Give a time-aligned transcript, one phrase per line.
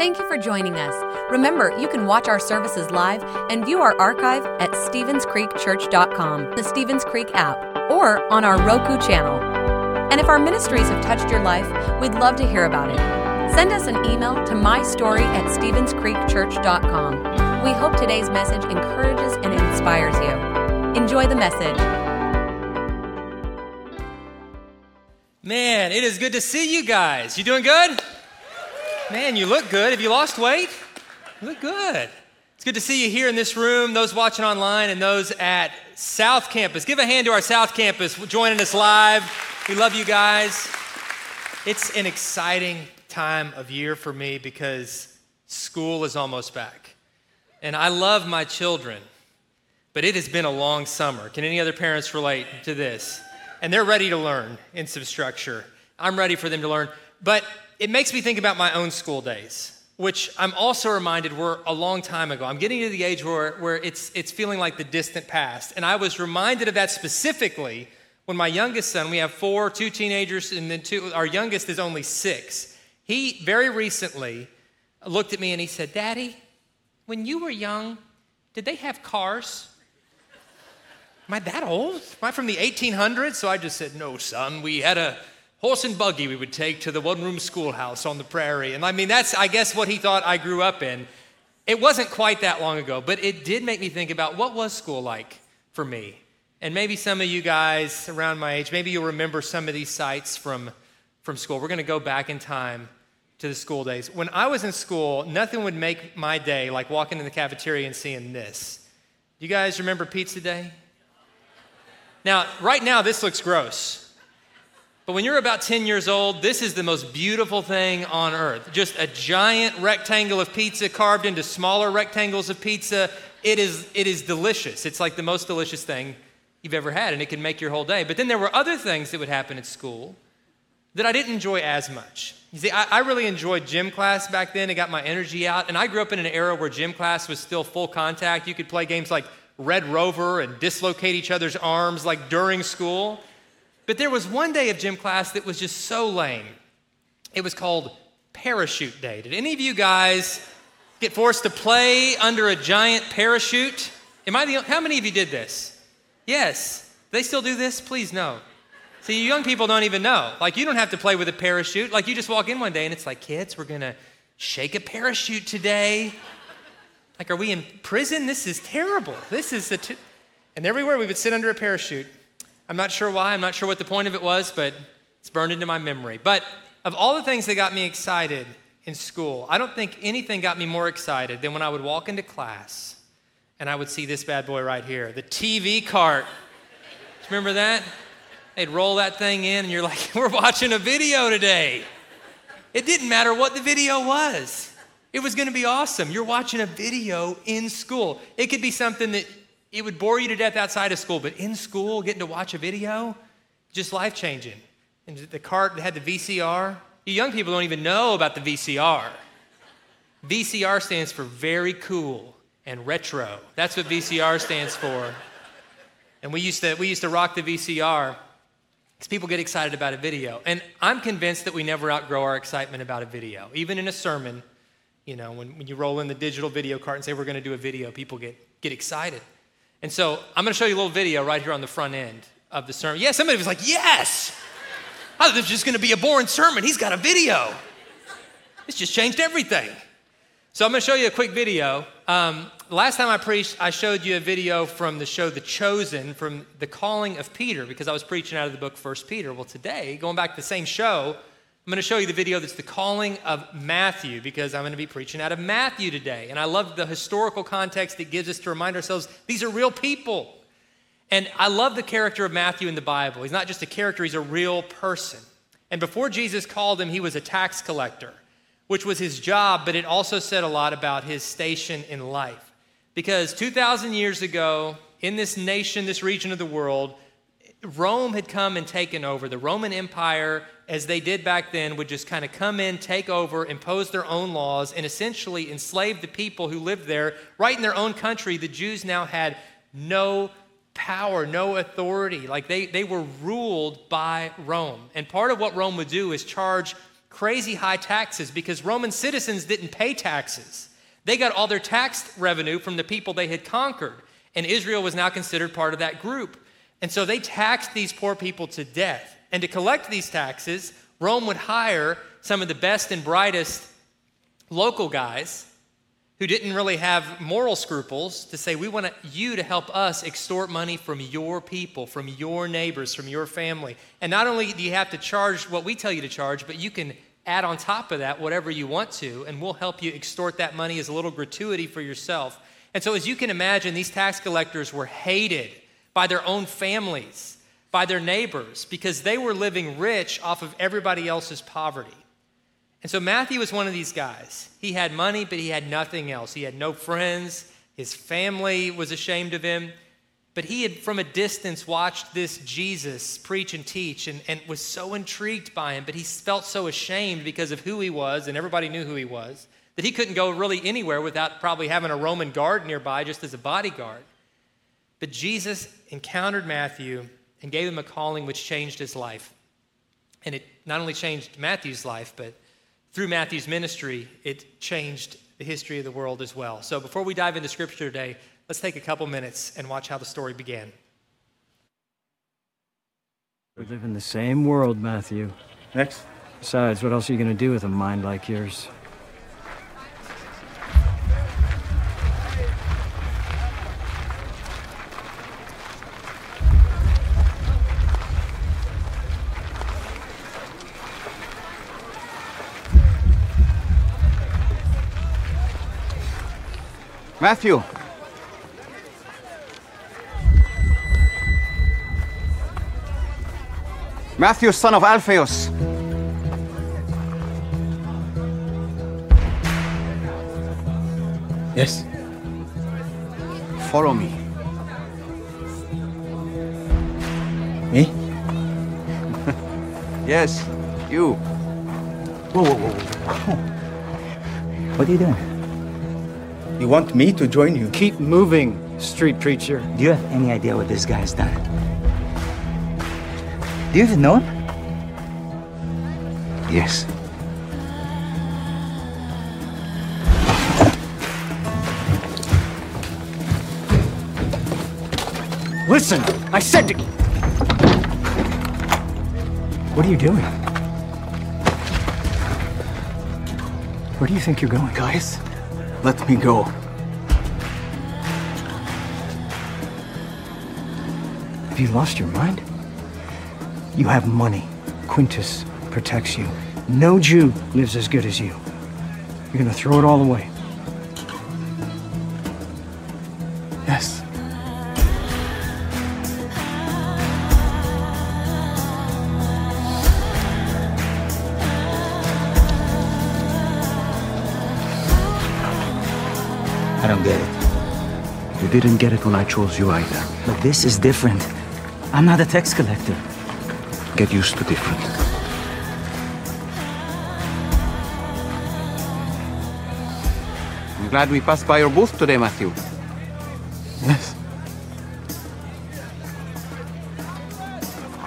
[0.00, 0.94] Thank you for joining us.
[1.30, 7.04] Remember, you can watch our services live and view our archive at StevensCreekChurch.com, the Stevens
[7.04, 7.58] Creek app,
[7.90, 9.38] or on our Roku channel.
[10.10, 11.68] And if our ministries have touched your life,
[12.00, 12.96] we'd love to hear about it.
[13.52, 17.62] Send us an email to mystory at StevensCreekChurch.com.
[17.62, 20.30] We hope today's message encourages and inspires you.
[20.98, 21.76] Enjoy the message.
[25.42, 27.36] Man, it is good to see you guys.
[27.36, 28.00] You doing good?
[29.10, 29.90] Man, you look good.
[29.90, 30.68] Have you lost weight?
[31.42, 32.08] You look good.
[32.54, 35.72] It's good to see you here in this room, those watching online, and those at
[35.96, 36.84] South Campus.
[36.84, 39.24] Give a hand to our South Campus joining us live.
[39.68, 40.68] We love you guys.
[41.66, 45.18] It's an exciting time of year for me because
[45.48, 46.94] school is almost back.
[47.62, 49.02] And I love my children,
[49.92, 51.30] but it has been a long summer.
[51.30, 53.20] Can any other parents relate to this?
[53.60, 55.64] And they're ready to learn in some structure.
[55.98, 56.88] I'm ready for them to learn.
[57.20, 57.44] But
[57.80, 61.72] it makes me think about my own school days, which I'm also reminded were a
[61.72, 62.44] long time ago.
[62.44, 65.72] I'm getting to the age where, where it's, it's feeling like the distant past.
[65.76, 67.88] And I was reminded of that specifically
[68.26, 71.78] when my youngest son, we have four, two teenagers, and then two, our youngest is
[71.78, 72.76] only six.
[73.04, 74.46] He very recently
[75.06, 76.36] looked at me and he said, Daddy,
[77.06, 77.96] when you were young,
[78.52, 79.68] did they have cars?
[81.28, 81.94] Am I that old?
[81.94, 83.36] Am I from the 1800s?
[83.36, 85.16] So I just said, No, son, we had a
[85.60, 88.74] horse and buggy we would take to the one room schoolhouse on the prairie.
[88.74, 91.06] And I mean, that's, I guess, what he thought I grew up in.
[91.66, 94.72] It wasn't quite that long ago, but it did make me think about what was
[94.72, 95.38] school like
[95.72, 96.18] for me.
[96.62, 99.88] And maybe some of you guys around my age, maybe you'll remember some of these
[99.88, 100.70] sites from,
[101.22, 101.60] from school.
[101.60, 102.88] We're going to go back in time
[103.38, 104.14] to the school days.
[104.14, 107.86] When I was in school, nothing would make my day like walking in the cafeteria
[107.86, 108.86] and seeing this.
[109.38, 110.70] You guys remember Pizza Day?
[112.24, 113.99] Now, right now, this looks gross.
[115.10, 118.70] But when you're about 10 years old, this is the most beautiful thing on earth.
[118.72, 123.10] Just a giant rectangle of pizza carved into smaller rectangles of pizza.
[123.42, 124.86] It is, it is delicious.
[124.86, 126.14] It's like the most delicious thing
[126.62, 128.04] you've ever had, and it can make your whole day.
[128.04, 130.14] But then there were other things that would happen at school
[130.94, 132.36] that I didn't enjoy as much.
[132.52, 134.70] You see, I, I, really enjoyed gym class back then.
[134.70, 135.66] It got my energy out.
[135.66, 138.46] And I grew up in an era where gym class was still full contact.
[138.46, 139.24] You could play games like
[139.58, 143.18] Red Rover and dislocate each other's arms like during school.
[143.90, 146.46] But there was one day of gym class that was just so lame.
[147.34, 147.90] It was called
[148.32, 149.20] Parachute Day.
[149.20, 150.48] Did any of you guys
[151.00, 153.90] get forced to play under a giant parachute?
[154.28, 155.76] Am I the how many of you did this?
[156.24, 156.88] Yes.
[157.10, 157.80] They still do this?
[157.80, 158.38] Please no.
[159.00, 160.34] See, young people don't even know.
[160.40, 161.90] Like you don't have to play with a parachute.
[161.90, 163.96] Like you just walk in one day and it's like, kids, we're gonna
[164.36, 166.14] shake a parachute today.
[167.18, 168.26] Like, are we in prison?
[168.28, 169.16] This is terrible.
[169.30, 169.78] This is the.
[169.78, 169.96] T-.
[170.54, 172.06] And everywhere we would sit under a parachute
[172.70, 174.72] I'm not sure why, I'm not sure what the point of it was, but
[175.18, 176.20] it's burned into my memory.
[176.22, 176.44] But
[176.84, 178.46] of all the things that got me excited
[178.84, 182.08] in school, I don't think anything got me more excited than when I would walk
[182.08, 182.94] into class
[183.58, 186.26] and I would see this bad boy right here the TV cart.
[187.28, 187.82] Remember that?
[188.54, 191.82] They'd roll that thing in, and you're like, we're watching a video today.
[192.72, 194.72] It didn't matter what the video was.
[195.12, 196.08] It was going to be awesome.
[196.12, 198.20] You're watching a video in school.
[198.36, 199.26] It could be something that
[199.72, 202.54] it would bore you to death outside of school, but in school, getting to watch
[202.54, 203.16] a video,
[203.72, 204.60] just life changing.
[205.06, 206.76] And the cart that had the VCR,
[207.06, 209.04] you young people don't even know about the VCR.
[210.26, 212.36] VCR stands for very cool
[212.66, 213.38] and retro.
[213.54, 215.14] That's what VCR stands for.
[216.22, 218.16] And we used to, we used to rock the VCR
[218.98, 220.42] because people get excited about a video.
[220.44, 223.48] And I'm convinced that we never outgrow our excitement about a video.
[223.54, 224.42] Even in a sermon,
[225.06, 227.34] you know, when, when you roll in the digital video cart and say we're going
[227.36, 229.22] to do a video, people get, get excited.
[229.82, 231.94] And so I'm going to show you a little video right here on the front
[231.94, 233.00] end of the sermon.
[233.00, 234.36] Yeah, somebody was like, yes!
[235.18, 236.64] I thought this was just going to be a boring sermon.
[236.64, 237.54] He's got a video.
[238.68, 239.70] It's just changed everything.
[240.52, 241.86] So I'm going to show you a quick video.
[242.08, 246.12] Um, last time I preached, I showed you a video from the show The Chosen,
[246.12, 249.32] from the calling of Peter, because I was preaching out of the book First Peter.
[249.32, 251.16] Well, today, going back to the same show,
[251.66, 254.72] I'm going to show you the video that's the calling of Matthew because I'm going
[254.72, 256.28] to be preaching out of Matthew today.
[256.30, 259.70] And I love the historical context it gives us to remind ourselves these are real
[259.70, 260.34] people.
[261.10, 263.24] And I love the character of Matthew in the Bible.
[263.24, 265.20] He's not just a character, he's a real person.
[265.70, 268.14] And before Jesus called him, he was a tax collector,
[268.66, 272.52] which was his job, but it also said a lot about his station in life.
[272.94, 276.94] Because 2,000 years ago, in this nation, this region of the world,
[277.62, 279.28] Rome had come and taken over.
[279.28, 283.10] The Roman Empire, as they did back then, would just kind of come in, take
[283.10, 287.16] over, impose their own laws, and essentially enslave the people who lived there.
[287.36, 289.36] Right in their own country, the Jews now had
[289.74, 290.30] no
[290.72, 292.26] power, no authority.
[292.26, 294.88] Like they, they were ruled by Rome.
[294.94, 296.74] And part of what Rome would do is charge
[297.10, 300.70] crazy high taxes because Roman citizens didn't pay taxes.
[301.04, 303.96] They got all their tax revenue from the people they had conquered,
[304.34, 306.38] and Israel was now considered part of that group.
[306.82, 309.16] And so they taxed these poor people to death.
[309.32, 313.66] And to collect these taxes, Rome would hire some of the best and brightest
[314.50, 315.46] local guys
[316.18, 320.50] who didn't really have moral scruples to say, We want you to help us extort
[320.50, 323.76] money from your people, from your neighbors, from your family.
[324.00, 326.58] And not only do you have to charge what we tell you to charge, but
[326.58, 326.92] you can
[327.24, 330.54] add on top of that whatever you want to, and we'll help you extort that
[330.54, 332.38] money as a little gratuity for yourself.
[332.74, 335.50] And so, as you can imagine, these tax collectors were hated
[335.94, 337.38] by their own families,
[337.70, 341.90] by their neighbors, because they were living rich off of everybody else's poverty.
[342.82, 344.48] And so Matthew was one of these guys.
[344.58, 346.32] He had money, but he had nothing else.
[346.32, 347.50] He had no friends.
[347.76, 349.72] His family was ashamed of him.
[350.32, 354.60] But he had, from a distance, watched this Jesus preach and teach and, and was
[354.64, 358.36] so intrigued by him, but he felt so ashamed because of who he was, and
[358.36, 361.96] everybody knew who he was, that he couldn't go really anywhere without probably having a
[361.96, 364.02] Roman guard nearby just as a bodyguard.
[365.00, 367.08] But Jesus encountered Matthew
[367.42, 369.34] and gave him a calling which changed his life.
[370.24, 372.34] And it not only changed Matthew's life, but
[372.92, 376.62] through Matthew's ministry, it changed the history of the world as well.
[376.62, 378.16] So before we dive into scripture today,
[378.48, 380.70] let's take a couple minutes and watch how the story began.
[383.56, 385.32] We live in the same world, Matthew.
[385.74, 386.02] Next.
[386.40, 388.68] Besides, what else are you going to do with a mind like yours?
[407.20, 407.62] Matthew.
[414.16, 415.50] Matthew, son of Alphaeus.
[421.54, 421.84] Yes.
[423.70, 424.08] Follow me.
[427.70, 427.92] Me?
[430.06, 430.44] Yes,
[430.90, 431.14] you.
[432.32, 433.36] Whoa, whoa, whoa.
[434.76, 435.29] What are you doing?
[436.60, 437.70] You want me to join you?
[437.70, 439.60] Keep moving, street preacher.
[439.78, 441.32] Do you have any idea what this guy has done?
[443.72, 444.24] Do you even know him?
[446.52, 446.84] Yes.
[455.66, 456.74] Listen, I said to.
[459.72, 460.16] What are you doing?
[463.96, 464.74] Where do you think you're going?
[464.74, 465.18] Guys,
[465.82, 466.42] let me go.
[471.48, 472.42] Have you lost your mind?
[473.76, 474.46] You have money.
[474.88, 476.28] Quintus protects you.
[476.68, 478.34] No Jew lives as good as you.
[479.32, 480.28] You're gonna throw it all away.
[498.50, 500.02] Didn't get it when I chose you either.
[500.26, 501.22] But this is different.
[501.92, 502.96] I'm not a tax collector.
[503.96, 504.80] Get used to different.
[510.78, 512.52] I'm glad we passed by your booth today, Matthew.
[513.86, 514.16] Yes.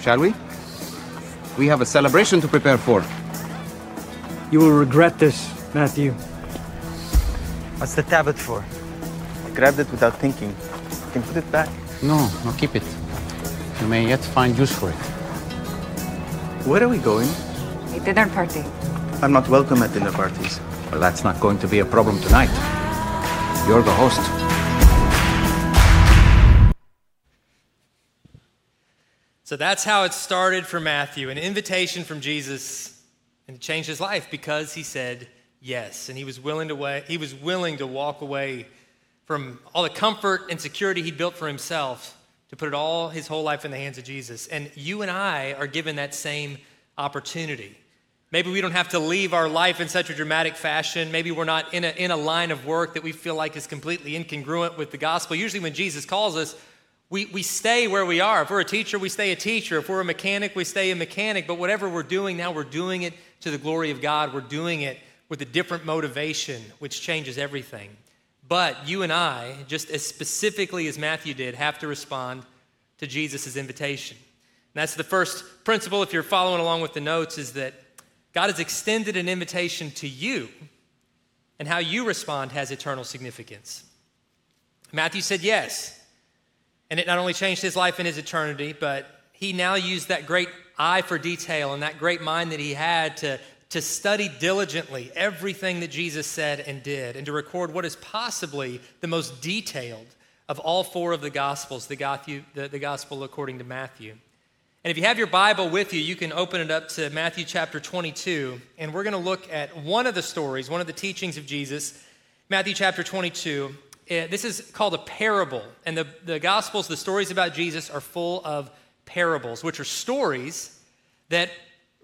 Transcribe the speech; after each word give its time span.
Shall 0.01 0.19
we? 0.19 0.33
We 1.57 1.67
have 1.67 1.79
a 1.79 1.85
celebration 1.85 2.41
to 2.41 2.47
prepare 2.49 2.77
for. 2.77 3.03
You 4.51 4.59
will 4.59 4.73
regret 4.73 5.17
this, 5.19 5.49
Matthew. 5.73 6.11
What's 7.79 7.95
the 7.95 8.03
tablet 8.03 8.37
for? 8.37 8.63
I 9.53 9.55
grabbed 9.55 9.77
it 9.77 9.91
without 9.91 10.17
thinking. 10.17 10.49
You 10.49 11.11
can 11.11 11.21
put 11.21 11.37
it 11.37 11.51
back. 11.51 11.69
No, 12.01 12.27
no, 12.43 12.51
keep 12.53 12.75
it. 12.75 12.81
You 13.79 13.87
may 13.87 14.07
yet 14.07 14.19
find 14.19 14.57
use 14.57 14.71
for 14.71 14.89
it. 14.89 14.95
Where 16.65 16.81
are 16.83 16.87
we 16.89 16.97
going? 16.97 17.29
A 17.93 17.99
dinner 17.99 18.27
party. 18.29 18.63
I'm 19.21 19.31
not 19.31 19.47
welcome 19.47 19.83
at 19.83 19.93
dinner 19.93 20.11
parties. 20.11 20.59
Well, 20.89 20.99
that's 20.99 21.23
not 21.23 21.39
going 21.39 21.59
to 21.59 21.67
be 21.67 21.79
a 21.79 21.85
problem 21.85 22.19
tonight. 22.21 22.49
You're 23.67 23.83
the 23.83 23.93
host. 23.93 24.21
So 29.43 29.55
that's 29.55 29.83
how 29.83 30.05
it 30.05 30.13
started 30.13 30.65
for 30.65 30.79
Matthew 30.79 31.29
an 31.29 31.37
invitation 31.37 32.03
from 32.05 32.21
Jesus, 32.21 32.99
and 33.47 33.57
it 33.57 33.61
changed 33.61 33.87
his 33.87 34.01
life 34.01 34.29
because 34.31 34.73
he 34.73 34.81
said 34.81 35.27
yes. 35.61 36.09
And 36.09 36.17
he 36.17 36.23
was 36.23 36.39
willing 36.39 36.69
to, 36.69 36.75
way, 36.75 37.03
he 37.07 37.17
was 37.17 37.35
willing 37.35 37.77
to 37.77 37.85
walk 37.85 38.21
away 38.21 38.65
from 39.25 39.59
all 39.73 39.83
the 39.83 39.89
comfort 39.89 40.43
and 40.49 40.59
security 40.59 41.01
he'd 41.01 41.17
built 41.17 41.35
for 41.35 41.47
himself 41.47 42.17
to 42.49 42.55
put 42.55 42.67
it 42.67 42.73
all 42.73 43.09
his 43.09 43.27
whole 43.27 43.43
life 43.43 43.65
in 43.65 43.71
the 43.71 43.77
hands 43.77 43.97
of 43.97 44.03
Jesus. 44.03 44.47
And 44.47 44.69
you 44.75 45.01
and 45.01 45.09
I 45.09 45.53
are 45.53 45.67
given 45.67 45.95
that 45.95 46.13
same 46.13 46.57
opportunity. 46.97 47.77
Maybe 48.31 48.51
we 48.51 48.61
don't 48.61 48.71
have 48.71 48.89
to 48.89 48.99
leave 48.99 49.33
our 49.33 49.47
life 49.47 49.79
in 49.79 49.87
such 49.87 50.09
a 50.09 50.13
dramatic 50.15 50.55
fashion. 50.55 51.11
Maybe 51.11 51.31
we're 51.31 51.45
not 51.45 51.73
in 51.73 51.83
a, 51.83 51.89
in 51.89 52.09
a 52.11 52.17
line 52.17 52.51
of 52.51 52.65
work 52.65 52.95
that 52.95 53.03
we 53.03 53.11
feel 53.11 53.35
like 53.35 53.55
is 53.55 53.67
completely 53.67 54.13
incongruent 54.13 54.77
with 54.77 54.91
the 54.91 54.97
gospel. 54.97 55.35
Usually, 55.35 55.61
when 55.61 55.73
Jesus 55.75 56.03
calls 56.03 56.35
us, 56.35 56.55
we, 57.11 57.27
we 57.27 57.43
stay 57.43 57.87
where 57.87 58.05
we 58.07 58.21
are. 58.21 58.41
If 58.41 58.49
we're 58.49 58.59
a 58.59 58.65
teacher, 58.65 58.97
we 58.97 59.09
stay 59.09 59.31
a 59.31 59.35
teacher. 59.35 59.77
If 59.77 59.87
we're 59.87 60.01
a 60.01 60.05
mechanic, 60.05 60.55
we 60.55 60.63
stay 60.63 60.89
a 60.89 60.95
mechanic. 60.95 61.45
But 61.45 61.59
whatever 61.59 61.87
we're 61.87 62.01
doing 62.01 62.35
now, 62.35 62.51
we're 62.51 62.63
doing 62.63 63.03
it 63.03 63.13
to 63.41 63.51
the 63.51 63.59
glory 63.59 63.91
of 63.91 64.01
God. 64.01 64.33
We're 64.33 64.41
doing 64.41 64.81
it 64.81 64.97
with 65.29 65.39
a 65.43 65.45
different 65.45 65.85
motivation, 65.85 66.61
which 66.79 67.01
changes 67.01 67.37
everything. 67.37 67.89
But 68.53 68.87
you 68.87 69.01
and 69.01 69.11
I, 69.11 69.55
just 69.67 69.89
as 69.89 70.05
specifically 70.05 70.85
as 70.85 70.99
Matthew 70.99 71.33
did, 71.33 71.55
have 71.55 71.79
to 71.79 71.87
respond 71.87 72.43
to 72.99 73.07
Jesus' 73.07 73.57
invitation. 73.57 74.15
And 74.15 74.75
that's 74.75 74.93
the 74.93 75.03
first 75.03 75.43
principle, 75.63 76.03
if 76.03 76.13
you're 76.13 76.21
following 76.21 76.61
along 76.61 76.81
with 76.81 76.93
the 76.93 77.01
notes, 77.01 77.39
is 77.39 77.53
that 77.53 77.73
God 78.31 78.51
has 78.51 78.59
extended 78.59 79.17
an 79.17 79.27
invitation 79.27 79.89
to 79.93 80.07
you, 80.07 80.49
and 81.57 81.67
how 81.67 81.79
you 81.79 82.05
respond 82.05 82.51
has 82.51 82.69
eternal 82.69 83.03
significance. 83.03 83.85
Matthew 84.91 85.21
said 85.21 85.41
yes, 85.41 85.99
and 86.91 86.99
it 86.99 87.07
not 87.07 87.17
only 87.17 87.33
changed 87.33 87.63
his 87.63 87.75
life 87.75 87.97
and 87.97 88.05
his 88.05 88.19
eternity, 88.19 88.71
but 88.71 89.07
he 89.31 89.51
now 89.51 89.73
used 89.73 90.09
that 90.09 90.27
great 90.27 90.49
eye 90.77 91.01
for 91.01 91.17
detail 91.17 91.73
and 91.73 91.81
that 91.81 91.97
great 91.97 92.21
mind 92.21 92.51
that 92.51 92.59
he 92.59 92.75
had 92.75 93.17
to, 93.17 93.39
to 93.73 93.81
study 93.81 94.29
diligently 94.39 95.11
everything 95.15 95.79
that 95.79 95.89
Jesus 95.89 96.27
said 96.27 96.59
and 96.59 96.83
did, 96.83 97.15
and 97.15 97.25
to 97.25 97.31
record 97.31 97.73
what 97.73 97.85
is 97.85 97.95
possibly 97.95 98.79
the 99.01 99.07
most 99.07 99.41
detailed 99.41 100.05
of 100.47 100.59
all 100.59 100.83
four 100.83 101.11
of 101.11 101.21
the 101.21 101.31
Gospels, 101.31 101.87
the, 101.87 101.95
the, 102.53 102.67
the 102.67 102.77
Gospel 102.77 103.23
according 103.23 103.57
to 103.57 103.63
Matthew. 103.63 104.11
And 104.83 104.91
if 104.91 104.97
you 104.97 105.01
have 105.05 105.17
your 105.17 105.25
Bible 105.25 105.69
with 105.69 105.91
you, 105.91 105.99
you 105.99 106.15
can 106.15 106.31
open 106.31 106.61
it 106.61 106.69
up 106.69 106.87
to 106.89 107.09
Matthew 107.09 107.45
chapter 107.45 107.79
22, 107.79 108.61
and 108.77 108.93
we're 108.93 109.01
going 109.01 109.13
to 109.13 109.17
look 109.17 109.51
at 109.51 109.75
one 109.75 110.05
of 110.05 110.13
the 110.13 110.21
stories, 110.21 110.69
one 110.69 110.79
of 110.79 110.85
the 110.85 110.93
teachings 110.93 111.35
of 111.37 111.47
Jesus, 111.47 111.99
Matthew 112.49 112.75
chapter 112.75 113.01
22. 113.01 113.73
Eh, 114.07 114.27
this 114.27 114.45
is 114.45 114.69
called 114.73 114.93
a 114.93 114.99
parable, 114.99 115.63
and 115.83 115.97
the, 115.97 116.05
the 116.25 116.37
Gospels, 116.37 116.87
the 116.87 116.95
stories 116.95 117.31
about 117.31 117.55
Jesus, 117.55 117.89
are 117.89 118.01
full 118.01 118.45
of 118.45 118.69
parables, 119.07 119.63
which 119.63 119.79
are 119.79 119.83
stories 119.83 120.79
that 121.29 121.49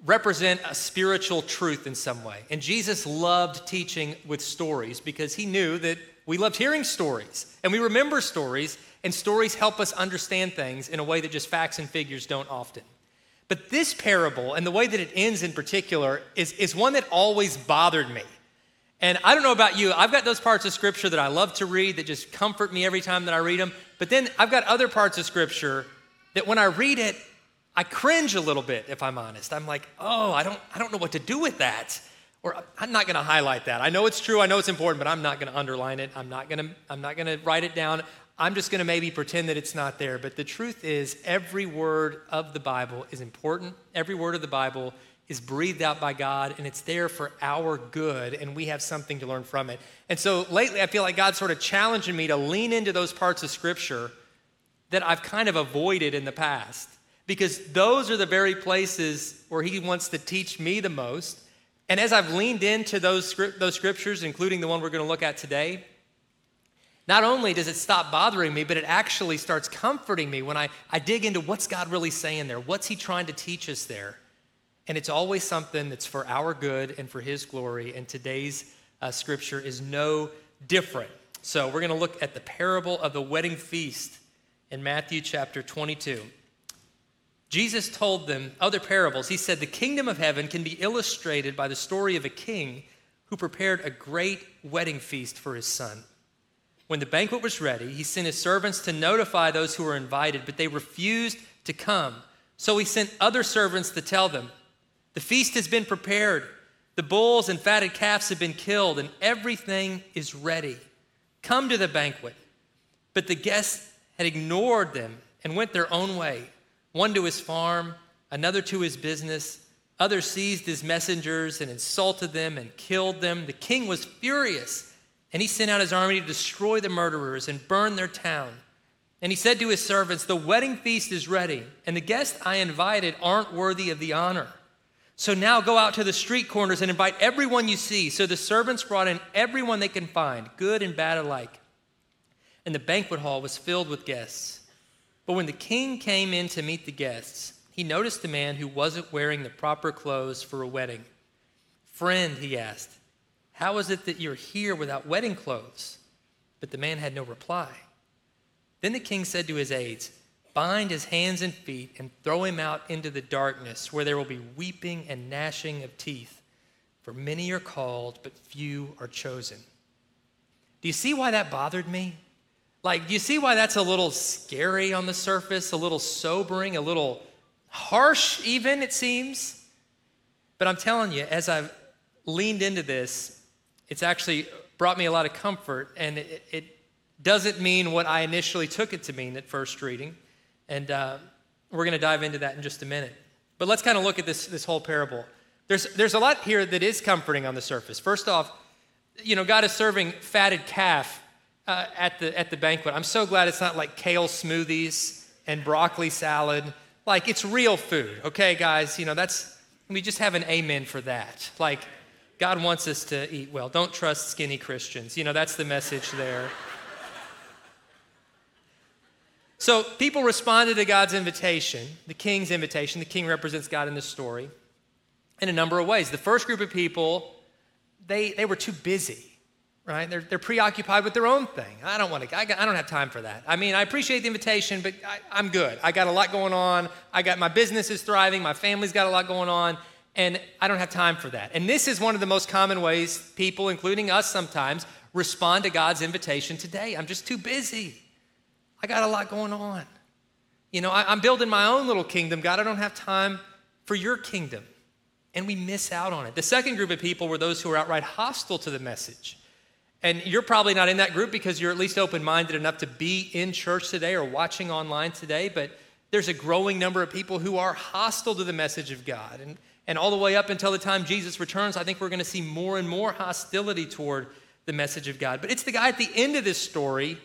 represent 0.06 0.62
a 0.66 0.74
spiritual 0.74 1.42
truth 1.42 1.86
in 1.86 1.96
some 1.96 2.24
way. 2.24 2.40
And 2.50 2.62
Jesus 2.62 3.06
loved 3.06 3.68
teaching 3.68 4.16
with 4.26 4.42
stories 4.42 5.00
because 5.00 5.36
he 5.36 5.46
knew 5.46 5.78
that 5.80 5.98
we 6.26 6.38
loved 6.38 6.56
hearing 6.56 6.84
stories 6.84 7.58
and 7.64 7.74
we 7.74 7.80
remember 7.80 8.22
stories, 8.22 8.78
and 9.04 9.14
stories 9.14 9.56
help 9.56 9.80
us 9.80 9.94
understand 9.94 10.54
things 10.54 10.90
in 10.90 11.00
a 11.00 11.04
way 11.04 11.22
that 11.22 11.32
just 11.32 11.48
facts 11.48 11.80
and 11.80 11.90
figures 11.90 12.26
don't 12.26 12.50
often. 12.50 12.84
But 13.48 13.70
this 13.70 13.94
parable 13.94 14.54
and 14.54 14.66
the 14.66 14.72
way 14.72 14.88
that 14.88 15.00
it 15.00 15.12
ends 15.16 15.42
in 15.42 15.54
particular 15.54 16.22
is, 16.36 16.52
is 16.54 16.76
one 16.76 16.94
that 16.94 17.08
always 17.10 17.58
bothered 17.58 18.10
me. 18.10 18.22
And 19.02 19.18
I 19.24 19.34
don't 19.34 19.44
know 19.44 19.54
about 19.54 19.78
you, 19.78 19.92
I've 19.94 20.12
got 20.12 20.26
those 20.26 20.40
parts 20.40 20.66
of 20.66 20.74
scripture 20.74 21.10
that 21.10 21.20
I 21.20 21.28
love 21.28 21.54
to 21.56 21.66
read 21.66 21.96
that 21.96 22.06
just 22.06 22.32
comfort 22.32 22.74
me 22.74 22.86
every 22.86 23.02
time 23.02 23.26
that 23.26 23.34
I 23.34 23.38
read 23.38 23.60
them. 23.60 23.72
But 23.98 24.10
then 24.10 24.30
I've 24.38 24.52
got 24.52 24.66
other 24.66 24.88
parts 24.88 25.18
of 25.18 25.26
scripture 25.26 25.86
that 26.36 26.46
when 26.46 26.58
I 26.58 26.66
read 26.66 27.00
it, 27.00 27.16
I 27.80 27.84
cringe 27.84 28.36
a 28.36 28.42
little 28.42 28.62
bit, 28.62 28.88
if 28.90 29.02
I'm 29.02 29.18
honest. 29.18 29.54
I'm 29.54 29.66
like, 29.66 29.88
oh, 30.00 30.34
I 30.34 30.44
don't, 30.44 30.60
I 30.76 30.80
don't 30.80 30.92
know 30.92 30.98
what 30.98 31.14
to 31.14 31.20
do 31.20 31.40
with 31.40 31.60
that. 31.60 32.02
Or 32.44 32.62
I'm 32.78 32.92
not 32.92 33.06
going 33.06 33.16
to 33.16 33.24
highlight 33.24 33.64
that. 33.66 33.80
I 33.80 33.88
know 33.88 34.06
it's 34.06 34.20
true, 34.20 34.42
I 34.42 34.48
know 34.48 34.58
it's 34.58 34.68
important, 34.68 35.00
but 35.00 35.08
I'm 35.08 35.22
not 35.22 35.40
going 35.40 35.50
to 35.50 35.58
underline 35.58 36.02
it. 36.02 36.10
I'm 36.14 36.28
not 36.28 36.50
going 36.50 36.60
to, 36.60 36.76
I'm 36.90 37.00
not 37.00 37.16
going 37.16 37.28
to 37.28 37.38
write 37.46 37.64
it 37.64 37.76
down. 37.76 38.02
I'm 38.38 38.54
just 38.54 38.70
going 38.70 38.80
to 38.80 38.86
maybe 38.86 39.12
pretend 39.12 39.48
that 39.48 39.56
it's 39.56 39.74
not 39.74 39.98
there. 39.98 40.18
But 40.18 40.36
the 40.36 40.44
truth 40.44 40.84
is, 40.84 41.22
every 41.24 41.66
word 41.66 42.24
of 42.30 42.52
the 42.52 42.60
Bible 42.60 43.06
is 43.12 43.22
important. 43.22 43.76
Every 43.96 44.14
word 44.14 44.36
of 44.36 44.42
the 44.42 44.48
Bible 44.48 44.94
is 45.30 45.40
breathed 45.40 45.82
out 45.82 46.02
by 46.02 46.12
God, 46.12 46.56
and 46.58 46.68
it's 46.68 46.82
there 46.82 47.08
for 47.08 47.32
our 47.42 47.78
good, 47.78 48.34
and 48.34 48.58
we 48.58 48.66
have 48.66 48.82
something 48.82 49.20
to 49.20 49.26
learn 49.26 49.46
from 49.46 49.70
it. 49.70 49.80
And 50.10 50.20
so 50.20 50.46
lately, 50.52 50.82
I 50.82 50.88
feel 50.88 51.04
like 51.04 51.16
God's 51.16 51.38
sort 51.38 51.52
of 51.52 51.62
challenging 51.62 52.18
me 52.18 52.28
to 52.28 52.36
lean 52.36 52.74
into 52.74 52.92
those 52.92 53.14
parts 53.14 53.42
of 53.42 53.50
Scripture 53.50 54.12
that 54.90 55.08
I've 55.08 55.24
kind 55.24 55.48
of 55.48 55.56
avoided 55.56 56.14
in 56.14 56.26
the 56.26 56.34
past, 56.34 56.90
because 57.30 57.60
those 57.74 58.10
are 58.10 58.18
the 58.18 58.26
very 58.26 58.56
places 58.56 59.40
where 59.50 59.62
He 59.62 59.80
wants 59.80 60.08
to 60.08 60.18
teach 60.18 60.60
me 60.60 60.80
the 60.80 60.90
most. 60.90 61.40
And 61.88 62.00
as 62.00 62.12
I've 62.12 62.34
leaned 62.34 62.64
into 62.64 63.00
those, 63.00 63.36
those 63.36 63.76
scriptures, 63.76 64.24
including 64.24 64.62
the 64.62 64.68
one 64.68 64.82
we're 64.82 64.90
going 64.90 65.04
to 65.04 65.08
look 65.08 65.22
at 65.22 65.38
today, 65.38 65.84
not 67.08 67.24
only 67.24 67.54
does 67.54 67.68
it 67.68 67.76
stop 67.76 68.12
bothering 68.12 68.52
me, 68.52 68.64
but 68.64 68.78
it 68.78 68.84
actually 68.84 69.38
starts 69.38 69.70
comforting 69.70 70.28
me 70.32 70.42
when 70.42 70.58
I, 70.58 70.70
I 70.90 70.98
dig 70.98 71.24
into 71.24 71.40
what's 71.40 71.68
God 71.68 71.92
really 71.92 72.10
saying 72.10 72.48
there? 72.48 72.60
What's 72.60 72.88
He 72.88 72.96
trying 72.96 73.28
to 73.28 73.34
teach 73.34 73.70
us 73.70 73.86
there? 73.86 74.18
And 74.88 74.98
it's 74.98 75.10
always 75.10 75.44
something 75.44 75.88
that's 75.92 76.08
for 76.08 76.26
our 76.26 76.56
good 76.56 76.96
and 76.98 77.08
for 77.08 77.22
His 77.22 77.46
glory. 77.46 77.96
And 77.96 78.08
today's 78.08 78.74
uh, 79.04 79.12
scripture 79.12 79.60
is 79.60 79.82
no 79.82 80.32
different. 80.68 81.12
So 81.44 81.68
we're 81.68 81.82
going 81.82 81.90
to 81.90 81.96
look 81.96 82.24
at 82.24 82.34
the 82.34 82.40
parable 82.40 83.00
of 83.00 83.14
the 83.14 83.22
wedding 83.22 83.56
feast 83.56 84.18
in 84.72 84.82
Matthew 84.82 85.22
chapter 85.22 85.62
22. 85.62 86.24
Jesus 87.50 87.90
told 87.90 88.28
them 88.28 88.52
other 88.60 88.80
parables. 88.80 89.28
He 89.28 89.38
said, 89.38 89.60
The 89.60 89.66
kingdom 89.66 90.08
of 90.08 90.20
heaven 90.20 90.48
can 90.48 90.64
be 90.64 90.78
illustrated 90.80 91.56
by 91.56 91.68
the 91.68 91.76
story 91.76 92.16
of 92.16 92.24
a 92.24 92.30
king 92.30 92.84
who 93.26 93.38
prepared 93.38 93.82
a 93.82 93.90
great 93.90 94.46
wedding 94.64 95.00
feast 95.00 95.38
for 95.38 95.56
his 95.56 95.66
son. 95.66 96.04
When 96.88 97.00
the 97.00 97.06
banquet 97.06 97.42
was 97.42 97.62
ready, 97.62 97.92
he 97.92 98.04
sent 98.04 98.26
his 98.26 98.40
servants 98.40 98.80
to 98.82 98.94
notify 98.94 99.52
those 99.52 99.76
who 99.76 99.84
were 99.84 99.96
invited, 99.96 100.44
but 100.46 100.58
they 100.58 100.68
refused 100.68 101.38
to 101.66 101.74
come. 101.74 102.16
So 102.58 102.78
he 102.78 102.86
sent 102.86 103.16
other 103.20 103.44
servants 103.44 103.92
to 103.92 104.02
tell 104.02 104.30
them, 104.30 104.52
The 105.14 105.20
feast 105.20 105.54
has 105.54 105.68
been 105.68 105.86
prepared, 105.86 106.48
the 106.96 107.04
bulls 107.04 107.48
and 107.48 107.60
fatted 107.60 107.94
calves 107.94 108.30
have 108.30 108.40
been 108.40 108.54
killed, 108.54 109.00
and 109.00 109.10
everything 109.22 110.04
is 110.14 110.36
ready. 110.36 110.78
Come 111.42 111.70
to 111.70 111.78
the 111.78 111.88
banquet. 111.88 112.36
But 113.14 113.28
the 113.28 113.36
guests 113.36 113.92
had 114.18 114.28
ignored 114.28 114.94
them 114.94 115.18
and 115.44 115.56
went 115.56 115.74
their 115.74 115.92
own 115.94 116.18
way, 116.18 116.50
one 116.92 117.14
to 117.14 117.24
his 117.24 117.40
farm, 117.40 117.96
another 118.32 118.62
to 118.64 118.82
his 118.82 118.98
business. 118.98 119.60
Others 120.00 120.30
seized 120.30 120.66
his 120.66 120.84
messengers 120.84 121.62
and 121.62 121.70
insulted 121.70 122.34
them 122.34 122.58
and 122.58 122.76
killed 122.78 123.22
them. 123.22 123.46
The 123.46 123.54
king 123.54 123.88
was 123.88 124.06
furious 124.06 124.90
and 125.32 125.42
he 125.42 125.48
sent 125.48 125.70
out 125.70 125.82
his 125.82 125.94
army 125.94 126.20
to 126.20 126.26
destroy 126.26 126.80
the 126.80 126.90
murderers 126.90 127.48
and 127.48 127.68
burn 127.68 127.96
their 127.96 128.08
town. 128.08 128.52
And 129.22 129.32
he 129.32 129.36
said 129.36 129.60
to 129.60 129.70
his 129.70 129.86
servants, 129.86 130.26
The 130.26 130.36
wedding 130.36 130.78
feast 130.78 131.12
is 131.12 131.28
ready, 131.28 131.64
and 131.86 131.96
the 131.96 132.02
guests 132.02 132.40
I 132.46 132.58
invited 132.58 133.16
aren't 133.22 133.54
worthy 133.54 133.90
of 133.90 134.00
the 134.00 134.14
honor. 134.14 134.48
So 135.16 135.34
now 135.34 135.60
go 135.60 135.78
out 135.78 135.96
to 135.96 136.04
the 136.06 136.14
street 136.14 136.48
corners 136.48 136.82
and 136.82 136.90
invite 136.90 137.16
everyone 137.20 137.68
you 137.68 137.76
see. 137.76 138.10
So 138.10 138.26
the 138.26 138.38
servants 138.38 138.84
brought 138.84 139.10
in 139.10 139.20
everyone 139.36 139.80
they 139.82 139.90
can 139.90 140.08
find, 140.08 140.50
good 140.56 140.82
and 140.82 140.96
bad 140.96 141.18
alike. 141.18 141.60
And 142.66 142.74
the 142.74 142.80
banquet 142.80 143.20
hall 143.20 143.42
was 143.42 143.58
filled 143.58 143.90
with 143.90 144.06
guests. 144.06 144.59
But 145.30 145.36
when 145.36 145.46
the 145.46 145.52
king 145.52 146.00
came 146.00 146.34
in 146.34 146.48
to 146.48 146.64
meet 146.64 146.88
the 146.88 146.92
guests, 146.92 147.54
he 147.70 147.84
noticed 147.84 148.26
a 148.26 148.28
man 148.28 148.56
who 148.56 148.68
wasn't 148.68 149.14
wearing 149.14 149.44
the 149.44 149.52
proper 149.52 149.92
clothes 149.92 150.42
for 150.42 150.64
a 150.64 150.68
wedding. 150.68 151.06
Friend, 151.92 152.36
he 152.36 152.58
asked, 152.58 152.90
how 153.52 153.78
is 153.78 153.92
it 153.92 154.06
that 154.06 154.20
you're 154.20 154.34
here 154.34 154.74
without 154.74 155.06
wedding 155.06 155.36
clothes? 155.36 156.00
But 156.60 156.72
the 156.72 156.80
man 156.80 156.98
had 156.98 157.14
no 157.14 157.22
reply. 157.22 157.70
Then 158.82 158.92
the 158.92 159.00
king 159.00 159.24
said 159.24 159.48
to 159.50 159.54
his 159.54 159.72
aides, 159.72 160.10
Bind 160.56 160.90
his 160.90 161.06
hands 161.06 161.44
and 161.44 161.54
feet 161.54 161.98
and 162.00 162.10
throw 162.24 162.44
him 162.44 162.60
out 162.60 162.82
into 162.90 163.12
the 163.12 163.22
darkness, 163.22 163.94
where 163.94 164.04
there 164.04 164.18
will 164.18 164.26
be 164.26 164.42
weeping 164.56 165.06
and 165.10 165.30
gnashing 165.30 165.84
of 165.84 165.96
teeth. 165.96 166.42
For 167.04 167.14
many 167.14 167.52
are 167.52 167.60
called, 167.60 168.18
but 168.24 168.36
few 168.36 168.96
are 169.00 169.08
chosen. 169.08 169.60
Do 170.82 170.88
you 170.88 170.94
see 170.94 171.14
why 171.14 171.30
that 171.30 171.52
bothered 171.52 171.88
me? 171.88 172.18
Like, 172.82 173.10
you 173.10 173.20
see 173.20 173.40
why 173.40 173.56
that's 173.56 173.76
a 173.76 173.82
little 173.82 174.10
scary 174.10 174.94
on 174.94 175.06
the 175.06 175.14
surface, 175.14 175.72
a 175.74 175.78
little 175.78 176.00
sobering, 176.00 176.78
a 176.78 176.82
little 176.82 177.22
harsh, 177.68 178.42
even, 178.46 178.82
it 178.82 178.94
seems? 178.94 179.66
But 180.58 180.68
I'm 180.68 180.78
telling 180.78 181.12
you, 181.12 181.24
as 181.24 181.50
I've 181.50 181.74
leaned 182.26 182.62
into 182.62 182.82
this, 182.84 183.42
it's 183.90 184.04
actually 184.04 184.48
brought 184.78 184.98
me 184.98 185.06
a 185.06 185.12
lot 185.12 185.26
of 185.26 185.34
comfort, 185.34 185.92
and 185.98 186.18
it, 186.18 186.44
it 186.52 186.78
doesn't 187.22 187.60
mean 187.60 187.92
what 187.92 188.06
I 188.06 188.22
initially 188.22 188.68
took 188.68 188.94
it 188.94 189.04
to 189.04 189.14
mean 189.14 189.36
at 189.36 189.46
first 189.46 189.82
reading. 189.82 190.16
And 190.70 190.90
uh, 190.90 191.18
we're 191.70 191.84
going 191.84 191.94
to 191.94 192.00
dive 192.00 192.24
into 192.24 192.38
that 192.40 192.56
in 192.56 192.62
just 192.62 192.82
a 192.82 192.86
minute. 192.86 193.14
But 193.58 193.68
let's 193.68 193.82
kind 193.82 193.98
of 193.98 194.06
look 194.06 194.20
at 194.20 194.26
this, 194.26 194.48
this 194.48 194.64
whole 194.64 194.80
parable. 194.80 195.26
There's, 195.68 195.94
there's 195.96 196.14
a 196.14 196.20
lot 196.20 196.40
here 196.44 196.66
that 196.66 196.82
is 196.82 197.02
comforting 197.02 197.46
on 197.46 197.56
the 197.56 197.62
surface. 197.62 198.00
First 198.00 198.30
off, 198.30 198.52
you 199.22 199.36
know, 199.36 199.44
God 199.44 199.66
is 199.66 199.74
serving 199.74 200.14
fatted 200.22 200.66
calf 200.66 201.22
uh, 201.70 201.86
at, 201.96 202.18
the, 202.18 202.38
at 202.38 202.50
the 202.50 202.58
banquet. 202.58 202.96
I'm 202.96 203.04
so 203.04 203.28
glad 203.28 203.48
it's 203.48 203.62
not 203.62 203.78
like 203.78 203.96
kale 203.96 204.28
smoothies 204.28 205.24
and 205.46 205.64
broccoli 205.64 206.10
salad. 206.10 206.64
Like, 207.06 207.28
it's 207.28 207.46
real 207.46 207.78
food, 207.78 208.22
okay, 208.26 208.56
guys? 208.56 208.98
You 208.98 209.06
know, 209.06 209.14
that's, 209.14 209.56
we 209.88 210.02
just 210.02 210.18
have 210.18 210.34
an 210.34 210.44
amen 210.46 210.86
for 210.86 211.00
that. 211.02 211.52
Like, 211.60 211.80
God 212.40 212.64
wants 212.64 212.88
us 212.88 213.04
to 213.06 213.32
eat 213.32 213.52
well. 213.52 213.70
Don't 213.70 213.94
trust 213.94 214.30
skinny 214.30 214.58
Christians. 214.58 215.16
You 215.16 215.24
know, 215.24 215.34
that's 215.34 215.56
the 215.58 215.66
message 215.66 216.10
there. 216.12 216.50
So 219.60 219.84
people 219.84 220.24
responded 220.24 220.78
to 220.78 220.86
God's 220.86 221.14
invitation, 221.14 221.86
the 222.08 222.14
king's 222.14 222.50
invitation. 222.50 223.00
The 223.00 223.06
king 223.06 223.28
represents 223.28 223.68
God 223.68 223.88
in 223.88 223.94
this 223.94 224.06
story 224.06 224.50
in 225.40 225.50
a 225.50 225.54
number 225.54 225.78
of 225.78 225.86
ways. 225.86 226.10
The 226.10 226.18
first 226.18 226.48
group 226.48 226.62
of 226.62 226.72
people, 226.72 227.36
they, 228.08 228.32
they 228.32 228.46
were 228.46 228.56
too 228.56 228.72
busy, 228.72 229.29
right? 229.90 230.10
They're, 230.10 230.22
they're 230.22 230.40
preoccupied 230.40 231.04
with 231.04 231.14
their 231.14 231.28
own 231.28 231.48
thing. 231.48 231.78
I 231.84 231.98
don't 231.98 232.12
want 232.12 232.30
to, 232.30 232.38
I, 232.38 232.42
I 232.42 232.66
don't 232.66 232.76
have 232.76 232.88
time 232.88 233.10
for 233.10 233.22
that. 233.22 233.44
I 233.48 233.56
mean, 233.56 233.76
I 233.76 233.82
appreciate 233.82 234.20
the 234.20 234.28
invitation, 234.28 234.82
but 234.82 234.94
I, 235.06 235.20
I'm 235.32 235.50
good. 235.50 235.80
I 235.84 235.92
got 235.92 236.08
a 236.08 236.12
lot 236.12 236.32
going 236.32 236.54
on. 236.54 236.88
I 237.12 237.24
got 237.24 237.40
my 237.40 237.50
business 237.50 237.90
is 237.90 238.04
thriving. 238.04 238.42
My 238.42 238.54
family's 238.54 238.94
got 238.94 239.08
a 239.08 239.10
lot 239.10 239.28
going 239.28 239.50
on 239.50 239.78
and 240.16 240.40
I 240.62 240.68
don't 240.68 240.78
have 240.78 240.90
time 240.90 241.16
for 241.16 241.30
that. 241.30 241.52
And 241.54 241.68
this 241.68 241.88
is 241.88 242.00
one 242.00 242.14
of 242.14 242.22
the 242.22 242.28
most 242.28 242.50
common 242.50 242.82
ways 242.82 243.32
people, 243.36 243.70
including 243.70 244.12
us 244.12 244.30
sometimes, 244.30 244.86
respond 245.14 245.64
to 245.64 245.72
God's 245.72 246.02
invitation 246.04 246.56
today. 246.56 246.96
I'm 246.96 247.08
just 247.08 247.26
too 247.26 247.38
busy. 247.38 248.02
I 248.84 248.88
got 248.88 249.04
a 249.04 249.08
lot 249.08 249.30
going 249.30 249.54
on. 249.54 249.84
You 250.72 250.82
know, 250.82 250.92
I, 250.92 251.12
am 251.12 251.20
building 251.20 251.50
my 251.50 251.66
own 251.66 251.88
little 251.88 252.04
kingdom. 252.04 252.42
God, 252.42 252.60
I 252.60 252.64
don't 252.64 252.78
have 252.78 252.94
time 252.94 253.40
for 253.86 253.96
your 253.96 254.18
kingdom. 254.18 254.64
and 255.34 255.48
we 255.48 255.56
miss 255.56 255.92
out 255.92 256.14
on 256.14 256.28
it. 256.28 256.36
The 256.36 256.44
second 256.44 256.76
group 256.76 256.92
of 256.92 257.00
people 257.00 257.28
were 257.28 257.40
those 257.40 257.62
who 257.62 257.70
were 257.70 257.78
outright 257.78 258.04
hostile 258.04 258.60
to 258.60 258.70
the 258.70 258.80
message. 258.80 259.39
And 260.02 260.26
you're 260.26 260.42
probably 260.42 260.74
not 260.74 260.88
in 260.88 260.98
that 260.98 261.14
group 261.14 261.32
because 261.32 261.60
you're 261.60 261.72
at 261.72 261.78
least 261.78 261.98
open 261.98 262.24
minded 262.24 262.56
enough 262.56 262.78
to 262.80 262.88
be 262.88 263.30
in 263.34 263.52
church 263.52 263.90
today 263.90 264.16
or 264.16 264.24
watching 264.24 264.72
online 264.72 265.12
today, 265.12 265.50
but 265.50 265.72
there's 266.12 266.28
a 266.28 266.34
growing 266.34 266.80
number 266.80 267.04
of 267.04 267.12
people 267.12 267.40
who 267.40 267.58
are 267.58 267.74
hostile 267.74 268.34
to 268.36 268.44
the 268.44 268.54
message 268.54 268.92
of 268.92 269.06
God. 269.06 269.42
And, 269.42 269.58
and 269.88 269.98
all 269.98 270.10
the 270.10 270.18
way 270.18 270.36
up 270.36 270.50
until 270.50 270.72
the 270.72 270.78
time 270.78 271.04
Jesus 271.04 271.40
returns, 271.40 271.76
I 271.76 271.84
think 271.84 272.00
we're 272.00 272.10
going 272.10 272.20
to 272.20 272.26
see 272.26 272.42
more 272.42 272.80
and 272.80 272.88
more 272.88 273.12
hostility 273.12 273.86
toward 273.86 274.28
the 274.66 274.74
message 274.74 275.08
of 275.08 275.20
God. 275.20 275.42
But 275.42 275.52
it's 275.52 275.64
the 275.64 275.72
guy 275.72 275.90
at 275.90 275.98
the 275.98 276.10
end 276.16 276.36
of 276.36 276.44
this 276.44 276.58
story 276.58 277.18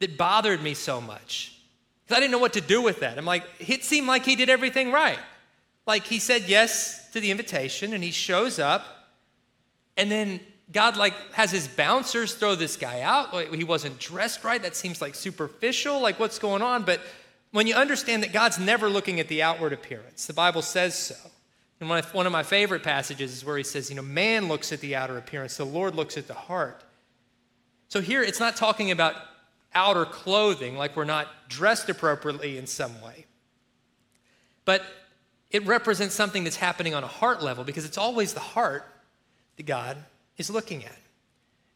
that 0.00 0.18
bothered 0.18 0.62
me 0.62 0.74
so 0.74 1.00
much 1.00 1.56
because 2.04 2.18
I 2.18 2.20
didn't 2.20 2.32
know 2.32 2.38
what 2.38 2.52
to 2.54 2.60
do 2.60 2.82
with 2.82 3.00
that. 3.00 3.16
I'm 3.16 3.24
like, 3.24 3.44
it 3.58 3.82
seemed 3.82 4.06
like 4.06 4.24
he 4.24 4.36
did 4.36 4.50
everything 4.50 4.92
right. 4.92 5.18
Like 5.86 6.04
he 6.04 6.18
said 6.18 6.44
yes 6.48 7.10
to 7.12 7.20
the 7.20 7.30
invitation 7.30 7.94
and 7.94 8.04
he 8.04 8.10
shows 8.10 8.58
up, 8.58 8.84
and 9.96 10.10
then 10.10 10.40
God 10.72 10.96
like 10.96 11.14
has 11.32 11.50
his 11.50 11.68
bouncers 11.68 12.34
throw 12.34 12.54
this 12.54 12.76
guy 12.76 13.02
out. 13.02 13.34
He 13.54 13.64
wasn't 13.64 13.98
dressed 13.98 14.44
right. 14.44 14.62
That 14.62 14.74
seems 14.74 15.00
like 15.00 15.14
superficial. 15.14 16.00
Like 16.00 16.18
what's 16.18 16.38
going 16.38 16.62
on? 16.62 16.84
But 16.84 17.00
when 17.52 17.66
you 17.66 17.74
understand 17.74 18.22
that 18.22 18.32
God's 18.32 18.58
never 18.58 18.88
looking 18.88 19.20
at 19.20 19.28
the 19.28 19.42
outward 19.42 19.72
appearance, 19.72 20.26
the 20.26 20.32
Bible 20.32 20.62
says 20.62 20.94
so. 20.96 21.14
And 21.80 21.88
one 21.88 22.24
of 22.24 22.32
my 22.32 22.42
favorite 22.42 22.82
passages 22.82 23.32
is 23.32 23.44
where 23.44 23.58
he 23.58 23.64
says, 23.64 23.90
you 23.90 23.96
know, 23.96 24.02
man 24.02 24.48
looks 24.48 24.72
at 24.72 24.80
the 24.80 24.96
outer 24.96 25.18
appearance, 25.18 25.56
the 25.56 25.66
Lord 25.66 25.94
looks 25.94 26.16
at 26.16 26.26
the 26.26 26.34
heart. 26.34 26.82
So 27.88 28.00
here 28.00 28.22
it's 28.22 28.40
not 28.40 28.56
talking 28.56 28.90
about 28.90 29.14
outer 29.74 30.04
clothing, 30.04 30.76
like 30.76 30.96
we're 30.96 31.04
not 31.04 31.28
dressed 31.48 31.88
appropriately 31.90 32.56
in 32.58 32.66
some 32.66 33.00
way. 33.02 33.26
But 34.64 34.82
it 35.50 35.66
represents 35.66 36.14
something 36.14 36.44
that's 36.44 36.56
happening 36.56 36.94
on 36.94 37.04
a 37.04 37.08
heart 37.08 37.42
level 37.42 37.64
because 37.64 37.84
it's 37.84 37.98
always 37.98 38.32
the 38.32 38.40
heart 38.40 38.84
that 39.56 39.66
God 39.66 39.98
is 40.36 40.50
looking 40.50 40.84
at. 40.84 40.98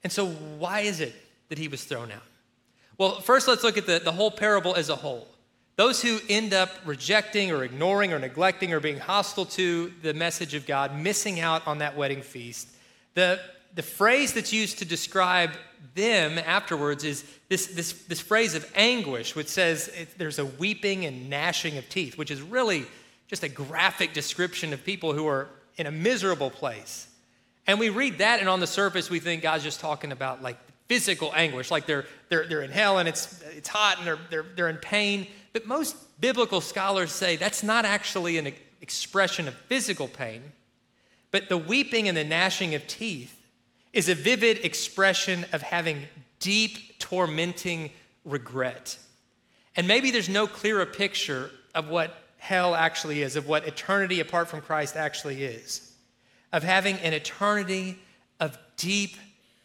And 0.02 0.12
so, 0.12 0.26
why 0.26 0.80
is 0.80 1.00
it 1.00 1.14
that 1.48 1.58
he 1.58 1.68
was 1.68 1.84
thrown 1.84 2.10
out? 2.10 2.22
Well, 2.96 3.20
first, 3.20 3.48
let's 3.48 3.62
look 3.62 3.78
at 3.78 3.86
the, 3.86 4.00
the 4.00 4.12
whole 4.12 4.30
parable 4.30 4.74
as 4.74 4.88
a 4.88 4.96
whole. 4.96 5.28
Those 5.76 6.02
who 6.02 6.18
end 6.28 6.52
up 6.52 6.70
rejecting 6.84 7.52
or 7.52 7.62
ignoring 7.62 8.12
or 8.12 8.18
neglecting 8.18 8.72
or 8.72 8.80
being 8.80 8.98
hostile 8.98 9.44
to 9.46 9.92
the 10.02 10.12
message 10.12 10.54
of 10.54 10.66
God, 10.66 10.96
missing 10.96 11.38
out 11.38 11.66
on 11.68 11.78
that 11.78 11.96
wedding 11.96 12.22
feast, 12.22 12.68
the, 13.14 13.38
the 13.74 13.82
phrase 13.82 14.32
that's 14.32 14.52
used 14.52 14.78
to 14.78 14.84
describe 14.84 15.50
them 15.94 16.38
afterwards 16.38 17.04
is 17.04 17.24
this, 17.48 17.68
this, 17.68 17.92
this 17.92 18.20
phrase 18.20 18.54
of 18.54 18.70
anguish, 18.74 19.36
which 19.36 19.48
says 19.48 19.88
it, 19.88 20.18
there's 20.18 20.38
a 20.38 20.46
weeping 20.46 21.04
and 21.04 21.30
gnashing 21.30 21.78
of 21.78 21.88
teeth, 21.88 22.18
which 22.18 22.30
is 22.30 22.42
really 22.42 22.86
just 23.28 23.42
a 23.42 23.48
graphic 23.48 24.12
description 24.12 24.72
of 24.72 24.84
people 24.84 25.12
who 25.12 25.26
are 25.26 25.48
in 25.76 25.86
a 25.86 25.92
miserable 25.92 26.50
place. 26.50 27.07
And 27.68 27.78
we 27.78 27.90
read 27.90 28.18
that, 28.18 28.40
and 28.40 28.48
on 28.48 28.60
the 28.60 28.66
surface, 28.66 29.10
we 29.10 29.20
think 29.20 29.42
God's 29.42 29.62
just 29.62 29.78
talking 29.78 30.10
about 30.10 30.42
like 30.42 30.56
physical 30.88 31.30
anguish, 31.36 31.70
like 31.70 31.84
they're, 31.84 32.06
they're, 32.30 32.46
they're 32.46 32.62
in 32.62 32.70
hell 32.70 32.98
and 32.98 33.06
it's, 33.06 33.42
it's 33.42 33.68
hot 33.68 33.98
and 33.98 34.06
they're, 34.06 34.18
they're, 34.30 34.46
they're 34.56 34.68
in 34.70 34.78
pain. 34.78 35.26
But 35.52 35.66
most 35.66 35.94
biblical 36.18 36.62
scholars 36.62 37.12
say 37.12 37.36
that's 37.36 37.62
not 37.62 37.84
actually 37.84 38.38
an 38.38 38.54
expression 38.80 39.46
of 39.46 39.54
physical 39.54 40.08
pain, 40.08 40.42
but 41.30 41.50
the 41.50 41.58
weeping 41.58 42.08
and 42.08 42.16
the 42.16 42.24
gnashing 42.24 42.74
of 42.74 42.86
teeth 42.86 43.38
is 43.92 44.08
a 44.08 44.14
vivid 44.14 44.64
expression 44.64 45.44
of 45.52 45.60
having 45.60 46.04
deep, 46.40 46.98
tormenting 46.98 47.90
regret. 48.24 48.98
And 49.76 49.86
maybe 49.86 50.10
there's 50.10 50.30
no 50.30 50.46
clearer 50.46 50.86
picture 50.86 51.50
of 51.74 51.90
what 51.90 52.16
hell 52.38 52.74
actually 52.74 53.20
is, 53.20 53.36
of 53.36 53.46
what 53.46 53.66
eternity 53.68 54.20
apart 54.20 54.48
from 54.48 54.62
Christ 54.62 54.96
actually 54.96 55.44
is 55.44 55.87
of 56.52 56.62
having 56.62 56.96
an 56.98 57.12
eternity 57.12 57.98
of 58.40 58.58
deep, 58.76 59.16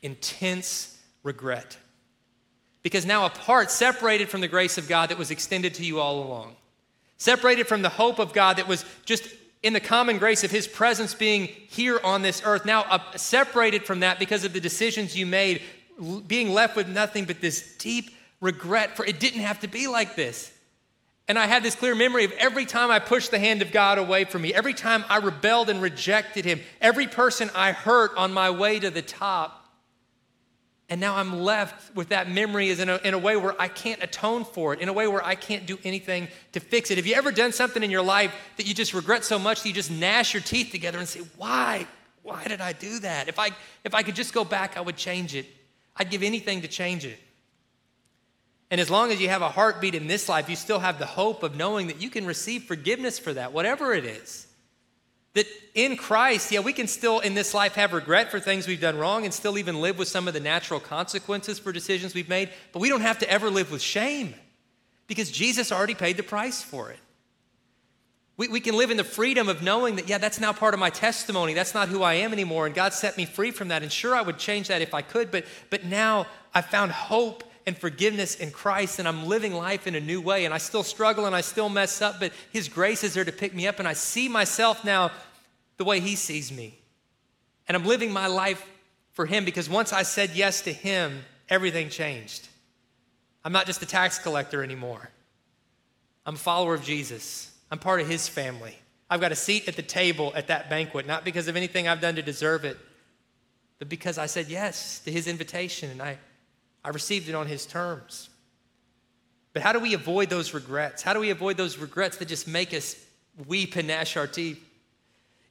intense 0.01 0.97
regret. 1.23 1.77
Because 2.81 3.05
now, 3.05 3.25
apart, 3.25 3.71
separated 3.71 4.29
from 4.29 4.41
the 4.41 4.47
grace 4.47 4.77
of 4.77 4.89
God 4.89 5.09
that 5.09 5.17
was 5.17 5.31
extended 5.31 5.73
to 5.75 5.85
you 5.85 5.99
all 5.99 6.23
along, 6.23 6.55
separated 7.17 7.67
from 7.67 7.81
the 7.81 7.89
hope 7.89 8.19
of 8.19 8.33
God 8.33 8.57
that 8.57 8.67
was 8.67 8.83
just 9.05 9.27
in 9.63 9.71
the 9.71 9.79
common 9.79 10.17
grace 10.17 10.43
of 10.43 10.51
His 10.51 10.67
presence 10.67 11.13
being 11.13 11.47
here 11.47 11.99
on 12.03 12.21
this 12.21 12.41
earth, 12.43 12.65
now 12.65 12.81
uh, 12.83 12.99
separated 13.15 13.85
from 13.85 14.01
that 14.01 14.19
because 14.19 14.43
of 14.43 14.51
the 14.51 14.59
decisions 14.59 15.15
you 15.17 15.25
made, 15.25 15.61
being 16.27 16.51
left 16.51 16.75
with 16.75 16.89
nothing 16.89 17.23
but 17.23 17.39
this 17.39 17.77
deep 17.77 18.13
regret 18.41 18.97
for 18.97 19.05
it 19.05 19.21
didn't 19.21 19.39
have 19.39 19.61
to 19.61 19.69
be 19.69 19.87
like 19.87 20.17
this. 20.17 20.51
And 21.27 21.39
I 21.39 21.47
had 21.47 21.63
this 21.63 21.75
clear 21.75 21.95
memory 21.95 22.25
of 22.25 22.33
every 22.33 22.65
time 22.65 22.91
I 22.91 22.99
pushed 22.99 23.31
the 23.31 23.39
hand 23.39 23.61
of 23.61 23.71
God 23.71 23.97
away 23.97 24.25
from 24.25 24.41
me, 24.41 24.53
every 24.53 24.73
time 24.73 25.05
I 25.07 25.17
rebelled 25.17 25.69
and 25.69 25.81
rejected 25.81 26.43
Him, 26.43 26.59
every 26.81 27.07
person 27.07 27.49
I 27.55 27.71
hurt 27.71 28.11
on 28.17 28.33
my 28.33 28.49
way 28.49 28.79
to 28.79 28.89
the 28.89 29.01
top. 29.01 29.59
And 30.89 30.99
now 30.99 31.15
I'm 31.15 31.39
left 31.39 31.95
with 31.95 32.09
that 32.09 32.29
memory 32.29 32.69
as 32.69 32.79
in 32.79 32.89
a, 32.89 32.97
in 32.97 33.13
a 33.13 33.17
way 33.17 33.37
where 33.37 33.59
I 33.59 33.69
can't 33.69 34.03
atone 34.03 34.43
for 34.43 34.73
it, 34.73 34.81
in 34.81 34.89
a 34.89 34.93
way 34.93 35.07
where 35.07 35.23
I 35.23 35.35
can't 35.35 35.65
do 35.65 35.79
anything 35.85 36.27
to 36.51 36.59
fix 36.59 36.91
it. 36.91 36.97
Have 36.97 37.07
you 37.07 37.15
ever 37.15 37.31
done 37.31 37.53
something 37.53 37.81
in 37.81 37.89
your 37.89 38.01
life 38.01 38.33
that 38.57 38.67
you 38.67 38.73
just 38.73 38.93
regret 38.93 39.23
so 39.23 39.39
much 39.39 39.63
that 39.63 39.69
you 39.69 39.73
just 39.73 39.89
gnash 39.89 40.33
your 40.33 40.43
teeth 40.43 40.71
together 40.71 40.99
and 40.99 41.07
say, 41.07 41.21
Why? 41.37 41.87
Why 42.21 42.43
did 42.45 42.61
I 42.61 42.73
do 42.73 42.99
that? 42.99 43.27
If 43.27 43.39
I, 43.39 43.49
if 43.83 43.93
I 43.93 44.03
could 44.03 44.15
just 44.15 44.33
go 44.33 44.43
back, 44.43 44.77
I 44.77 44.81
would 44.81 44.95
change 44.97 45.35
it. 45.35 45.45
I'd 45.95 46.09
give 46.09 46.23
anything 46.23 46.61
to 46.61 46.67
change 46.67 47.05
it. 47.05 47.17
And 48.73 48.81
as 48.81 48.89
long 48.89 49.11
as 49.11 49.21
you 49.21 49.29
have 49.29 49.43
a 49.43 49.49
heartbeat 49.49 49.93
in 49.93 50.07
this 50.07 50.27
life, 50.27 50.49
you 50.49 50.55
still 50.55 50.79
have 50.79 50.97
the 50.97 51.05
hope 51.05 51.43
of 51.43 51.55
knowing 51.55 51.85
that 51.85 52.01
you 52.01 52.09
can 52.09 52.25
receive 52.25 52.63
forgiveness 52.63 53.19
for 53.19 53.31
that, 53.31 53.53
whatever 53.53 53.93
it 53.93 54.03
is. 54.03 54.47
That 55.35 55.45
in 55.75 55.95
Christ, 55.95 56.51
yeah, 56.51 56.61
we 56.61 56.73
can 56.73 56.87
still 56.87 57.19
in 57.19 57.35
this 57.35 57.53
life 57.53 57.75
have 57.75 57.93
regret 57.93 58.31
for 58.31 58.39
things 58.39 58.67
we've 58.67 58.81
done 58.81 58.97
wrong 58.97 59.25
and 59.25 59.31
still 59.31 59.59
even 59.59 59.79
live 59.79 59.99
with 59.99 60.07
some 60.07 60.27
of 60.27 60.33
the 60.33 60.39
natural 60.39 60.79
consequences 60.79 61.59
for 61.59 61.71
decisions 61.71 62.15
we've 62.15 62.27
made, 62.27 62.49
but 62.71 62.79
we 62.79 62.89
don't 62.89 63.01
have 63.01 63.19
to 63.19 63.29
ever 63.29 63.51
live 63.51 63.69
with 63.69 63.79
shame 63.79 64.33
because 65.05 65.29
Jesus 65.29 65.71
already 65.71 65.93
paid 65.93 66.17
the 66.17 66.23
price 66.23 66.63
for 66.63 66.89
it. 66.89 66.97
We, 68.37 68.47
we 68.47 68.59
can 68.59 68.75
live 68.75 68.89
in 68.89 68.97
the 68.97 69.03
freedom 69.03 69.49
of 69.49 69.61
knowing 69.61 69.97
that, 69.97 70.09
yeah, 70.09 70.17
that's 70.17 70.39
now 70.39 70.51
part 70.51 70.73
of 70.73 70.79
my 70.79 70.89
testimony. 70.89 71.53
That's 71.53 71.75
not 71.75 71.89
who 71.89 72.01
I 72.01 72.15
am 72.15 72.33
anymore. 72.33 72.65
And 72.65 72.73
God 72.73 72.93
set 72.93 73.17
me 73.17 73.25
free 73.25 73.51
from 73.51 73.67
that. 73.67 73.83
And 73.83 73.91
sure, 73.91 74.15
I 74.15 74.23
would 74.23 74.39
change 74.39 74.69
that 74.69 74.81
if 74.81 74.95
I 74.95 75.03
could, 75.03 75.29
but, 75.29 75.45
but 75.69 75.85
now 75.85 76.25
I 76.55 76.61
found 76.61 76.91
hope 76.91 77.43
and 77.65 77.77
forgiveness 77.77 78.35
in 78.35 78.51
Christ, 78.51 78.99
and 78.99 79.07
I'm 79.07 79.25
living 79.25 79.53
life 79.53 79.87
in 79.87 79.95
a 79.95 79.99
new 79.99 80.21
way. 80.21 80.45
And 80.45 80.53
I 80.53 80.57
still 80.57 80.83
struggle 80.83 81.25
and 81.25 81.35
I 81.35 81.41
still 81.41 81.69
mess 81.69 82.01
up, 82.01 82.19
but 82.19 82.33
His 82.51 82.67
grace 82.67 83.03
is 83.03 83.13
there 83.13 83.25
to 83.25 83.31
pick 83.31 83.53
me 83.53 83.67
up, 83.67 83.79
and 83.79 83.87
I 83.87 83.93
see 83.93 84.27
myself 84.27 84.83
now 84.83 85.11
the 85.77 85.83
way 85.83 85.99
He 85.99 86.15
sees 86.15 86.51
me. 86.51 86.77
And 87.67 87.75
I'm 87.77 87.85
living 87.85 88.11
my 88.11 88.27
life 88.27 88.65
for 89.13 89.25
Him 89.25 89.45
because 89.45 89.69
once 89.69 89.93
I 89.93 90.03
said 90.03 90.31
yes 90.33 90.61
to 90.61 90.73
Him, 90.73 91.23
everything 91.49 91.89
changed. 91.89 92.47
I'm 93.45 93.53
not 93.53 93.65
just 93.65 93.81
a 93.81 93.85
tax 93.85 94.19
collector 94.19 94.63
anymore. 94.63 95.09
I'm 96.25 96.35
a 96.35 96.37
follower 96.37 96.73
of 96.73 96.83
Jesus. 96.83 97.53
I'm 97.71 97.79
part 97.79 98.01
of 98.01 98.07
His 98.07 98.27
family. 98.27 98.77
I've 99.09 99.21
got 99.21 99.31
a 99.31 99.35
seat 99.35 99.67
at 99.67 99.75
the 99.75 99.81
table 99.81 100.31
at 100.35 100.47
that 100.47 100.69
banquet, 100.69 101.05
not 101.05 101.23
because 101.23 101.47
of 101.47 101.55
anything 101.55 101.87
I've 101.87 102.01
done 102.01 102.15
to 102.15 102.21
deserve 102.21 102.65
it, 102.65 102.77
but 103.79 103.89
because 103.89 104.17
I 104.17 104.25
said 104.25 104.47
yes 104.47 104.99
to 104.99 105.11
His 105.11 105.27
invitation 105.27 105.89
and 105.91 106.01
I 106.01 106.17
I 106.83 106.89
received 106.89 107.29
it 107.29 107.35
on 107.35 107.47
his 107.47 107.65
terms. 107.65 108.29
But 109.53 109.61
how 109.61 109.71
do 109.71 109.79
we 109.79 109.93
avoid 109.93 110.29
those 110.29 110.53
regrets? 110.53 111.01
How 111.01 111.13
do 111.13 111.19
we 111.19 111.29
avoid 111.29 111.57
those 111.57 111.77
regrets 111.77 112.17
that 112.17 112.27
just 112.27 112.47
make 112.47 112.73
us 112.73 112.95
weep 113.47 113.75
and 113.75 113.87
gnash 113.87 114.17
our 114.17 114.27
teeth? 114.27 114.61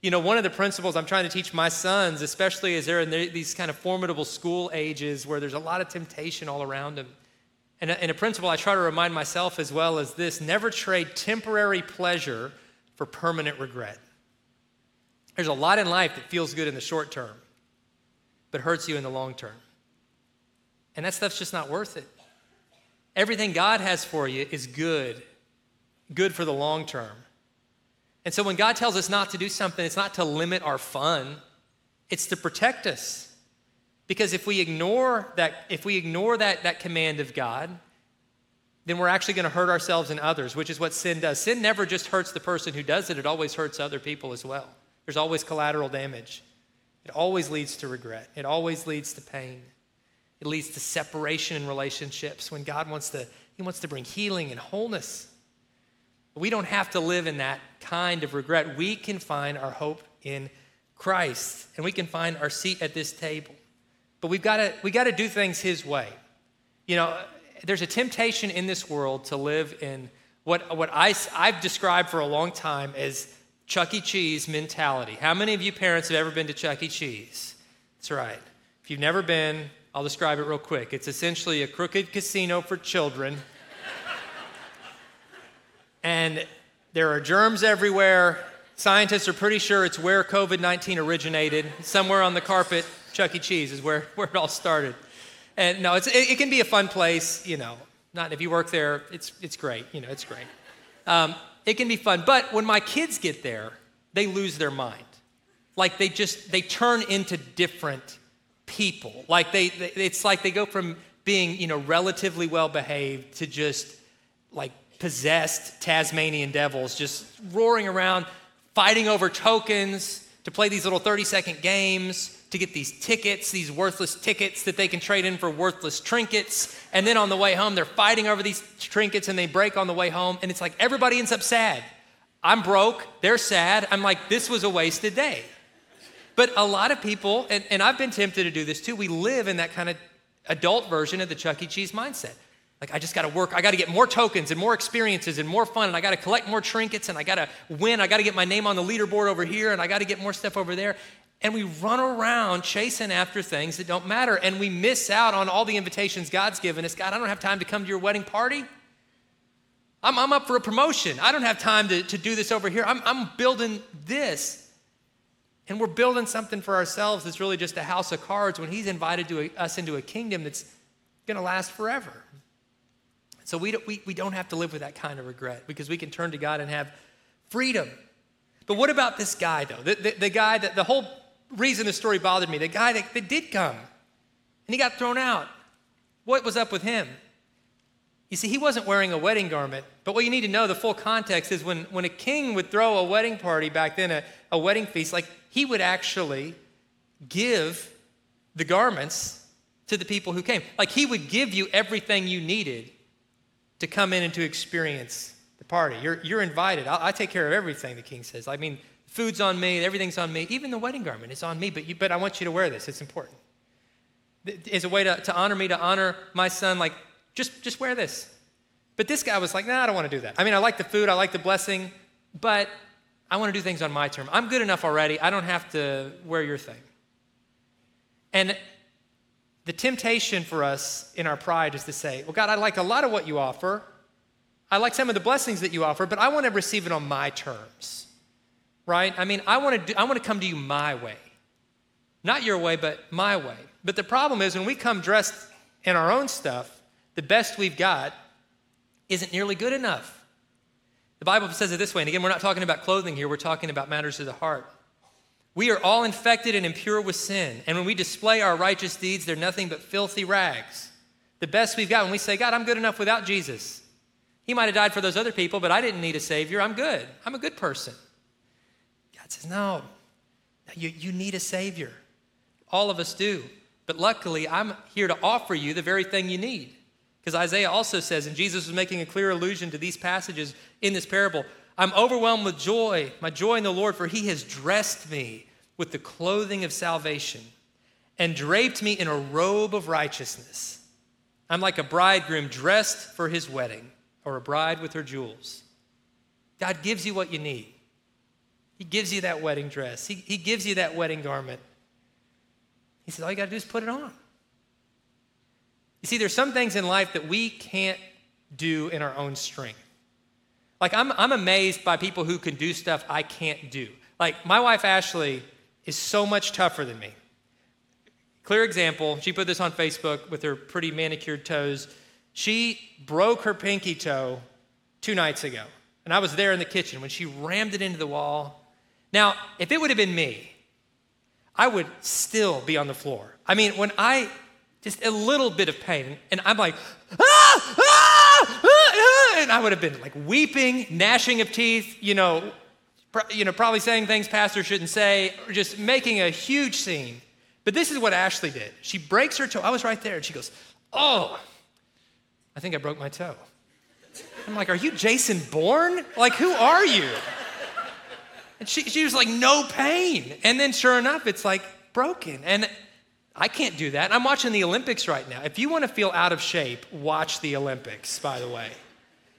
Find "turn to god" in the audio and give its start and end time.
176.10-176.60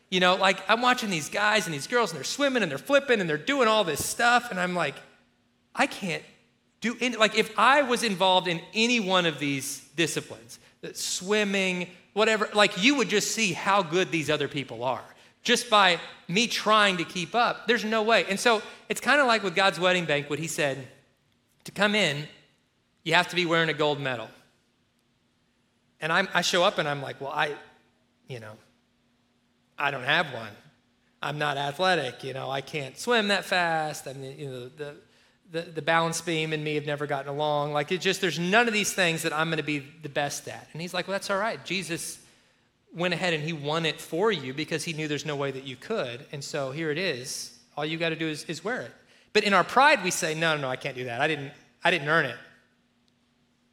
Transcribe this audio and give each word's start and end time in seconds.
You 0.10 0.20
know, 0.20 0.36
like 0.36 0.58
I'm 0.70 0.82
watching 0.82 1.10
these 1.10 1.30
guys 1.30 1.66
and 1.66 1.74
these 1.74 1.88
girls, 1.88 2.12
and 2.12 2.18
they're 2.18 2.24
swimming 2.24 2.64
and 2.64 2.72
they're 2.72 2.78
flipping 2.78 3.22
and 3.22 3.30
they're 3.30 3.38
doing 3.38 3.68
all 3.68 3.84
this 3.84 4.04
stuff. 4.04 4.50
And 4.50 4.60
I'm 4.60 4.76
like, 4.76 4.96
I 5.76 5.88
can't 5.88 6.24
do 6.82 6.96
any, 7.02 7.16
like 7.16 7.38
if 7.38 7.58
I 7.58 7.82
was 7.84 8.04
involved 8.04 8.48
in 8.48 8.62
any 8.74 9.00
one 9.00 9.26
of 9.26 9.40
these 9.40 9.88
disciplines, 9.96 10.60
swimming, 10.94 11.88
whatever, 12.14 12.50
like 12.54 12.84
you 12.84 12.96
would 12.96 13.10
just 13.10 13.32
see 13.32 13.54
how 13.54 13.82
good 13.82 14.12
these 14.12 14.30
other 14.30 14.48
people 14.48 14.84
are 14.84 15.04
just 15.44 15.70
by 15.70 16.00
me 16.28 16.48
trying 16.48 16.98
to 16.98 17.04
keep 17.04 17.36
up. 17.36 17.68
There's 17.68 17.84
no 17.86 18.02
way. 18.02 18.26
And 18.30 18.40
so 18.40 18.62
it's 18.90 19.02
kind 19.02 19.20
of 19.20 19.28
like 19.28 19.44
with 19.44 19.56
God's 19.56 19.80
wedding 19.80 20.06
banquet, 20.06 20.40
he 20.40 20.48
said, 20.48 20.88
to 21.66 21.72
come 21.72 21.96
in, 21.96 22.28
you 23.04 23.14
have 23.14 23.28
to 23.30 23.36
be 23.36 23.46
wearing 23.46 23.70
a 23.70 23.74
gold 23.74 24.00
medal. 24.00 24.30
And 26.00 26.12
I'm, 26.12 26.28
I 26.34 26.42
show 26.42 26.64
up 26.64 26.78
and 26.78 26.88
I'm 26.88 27.02
like, 27.02 27.22
well, 27.22 27.32
I, 27.32 27.54
you 28.28 28.40
know, 28.40 28.54
I 29.78 29.92
don't 29.92 30.04
have 30.04 30.34
one. 30.34 30.52
I'm 31.22 31.38
not 31.38 31.58
athletic, 31.58 32.24
you 32.24 32.34
know, 32.34 32.52
I 32.52 32.60
can't 32.60 32.98
swim 32.98 33.30
that 33.30 33.46
fast. 33.46 34.08
I 34.08 34.14
mean, 34.14 34.38
you 34.38 34.50
know, 34.50 34.70
the, 34.70 34.96
the, 35.52 35.62
the 35.62 35.82
balance 35.82 36.20
beam 36.20 36.52
and 36.52 36.62
me 36.62 36.76
have 36.76 36.86
never 36.86 37.08
gotten 37.08 37.30
along. 37.30 37.72
Like, 37.72 37.94
it 37.94 38.02
just, 38.02 38.20
there's 38.20 38.40
none 38.40 38.68
of 38.68 38.74
these 38.74 38.92
things 38.92 39.22
that 39.22 39.32
I'm 39.32 39.48
going 39.48 39.58
to 39.58 39.64
be 39.64 39.80
the 39.80 40.10
best 40.10 40.48
at. 40.50 40.68
And 40.74 40.82
he's 40.82 40.94
like, 40.94 41.08
well, 41.08 41.14
that's 41.14 41.30
all 41.30 41.38
right. 41.38 41.64
Jesus 41.64 42.20
went 42.94 43.14
ahead 43.14 43.34
and 43.34 43.42
he 43.42 43.54
won 43.54 43.86
it 43.86 44.02
for 44.02 44.32
you 44.32 44.54
because 44.54 44.84
he 44.84 44.92
knew 44.92 45.08
there's 45.08 45.26
no 45.26 45.38
way 45.38 45.52
that 45.52 45.64
you 45.64 45.78
could. 45.78 46.26
And 46.34 46.44
so 46.44 46.72
here 46.72 46.92
it 46.92 46.98
is. 46.98 47.58
All 47.78 47.86
you 47.86 47.98
got 47.98 48.10
to 48.10 48.16
do 48.18 48.28
is, 48.28 48.44
is 48.46 48.64
wear 48.64 48.82
it. 48.82 48.92
But 49.32 49.44
in 49.44 49.54
our 49.54 49.64
pride, 49.64 50.04
we 50.04 50.12
say, 50.12 50.36
no, 50.36 50.56
no, 50.56 50.64
no, 50.64 50.70
I 50.70 50.76
can't 50.76 50.96
do 50.96 51.06
that. 51.06 51.22
I 51.22 51.28
didn't, 51.28 51.52
I 51.84 51.90
didn't 51.90 52.10
earn 52.10 52.26
it. 52.26 52.36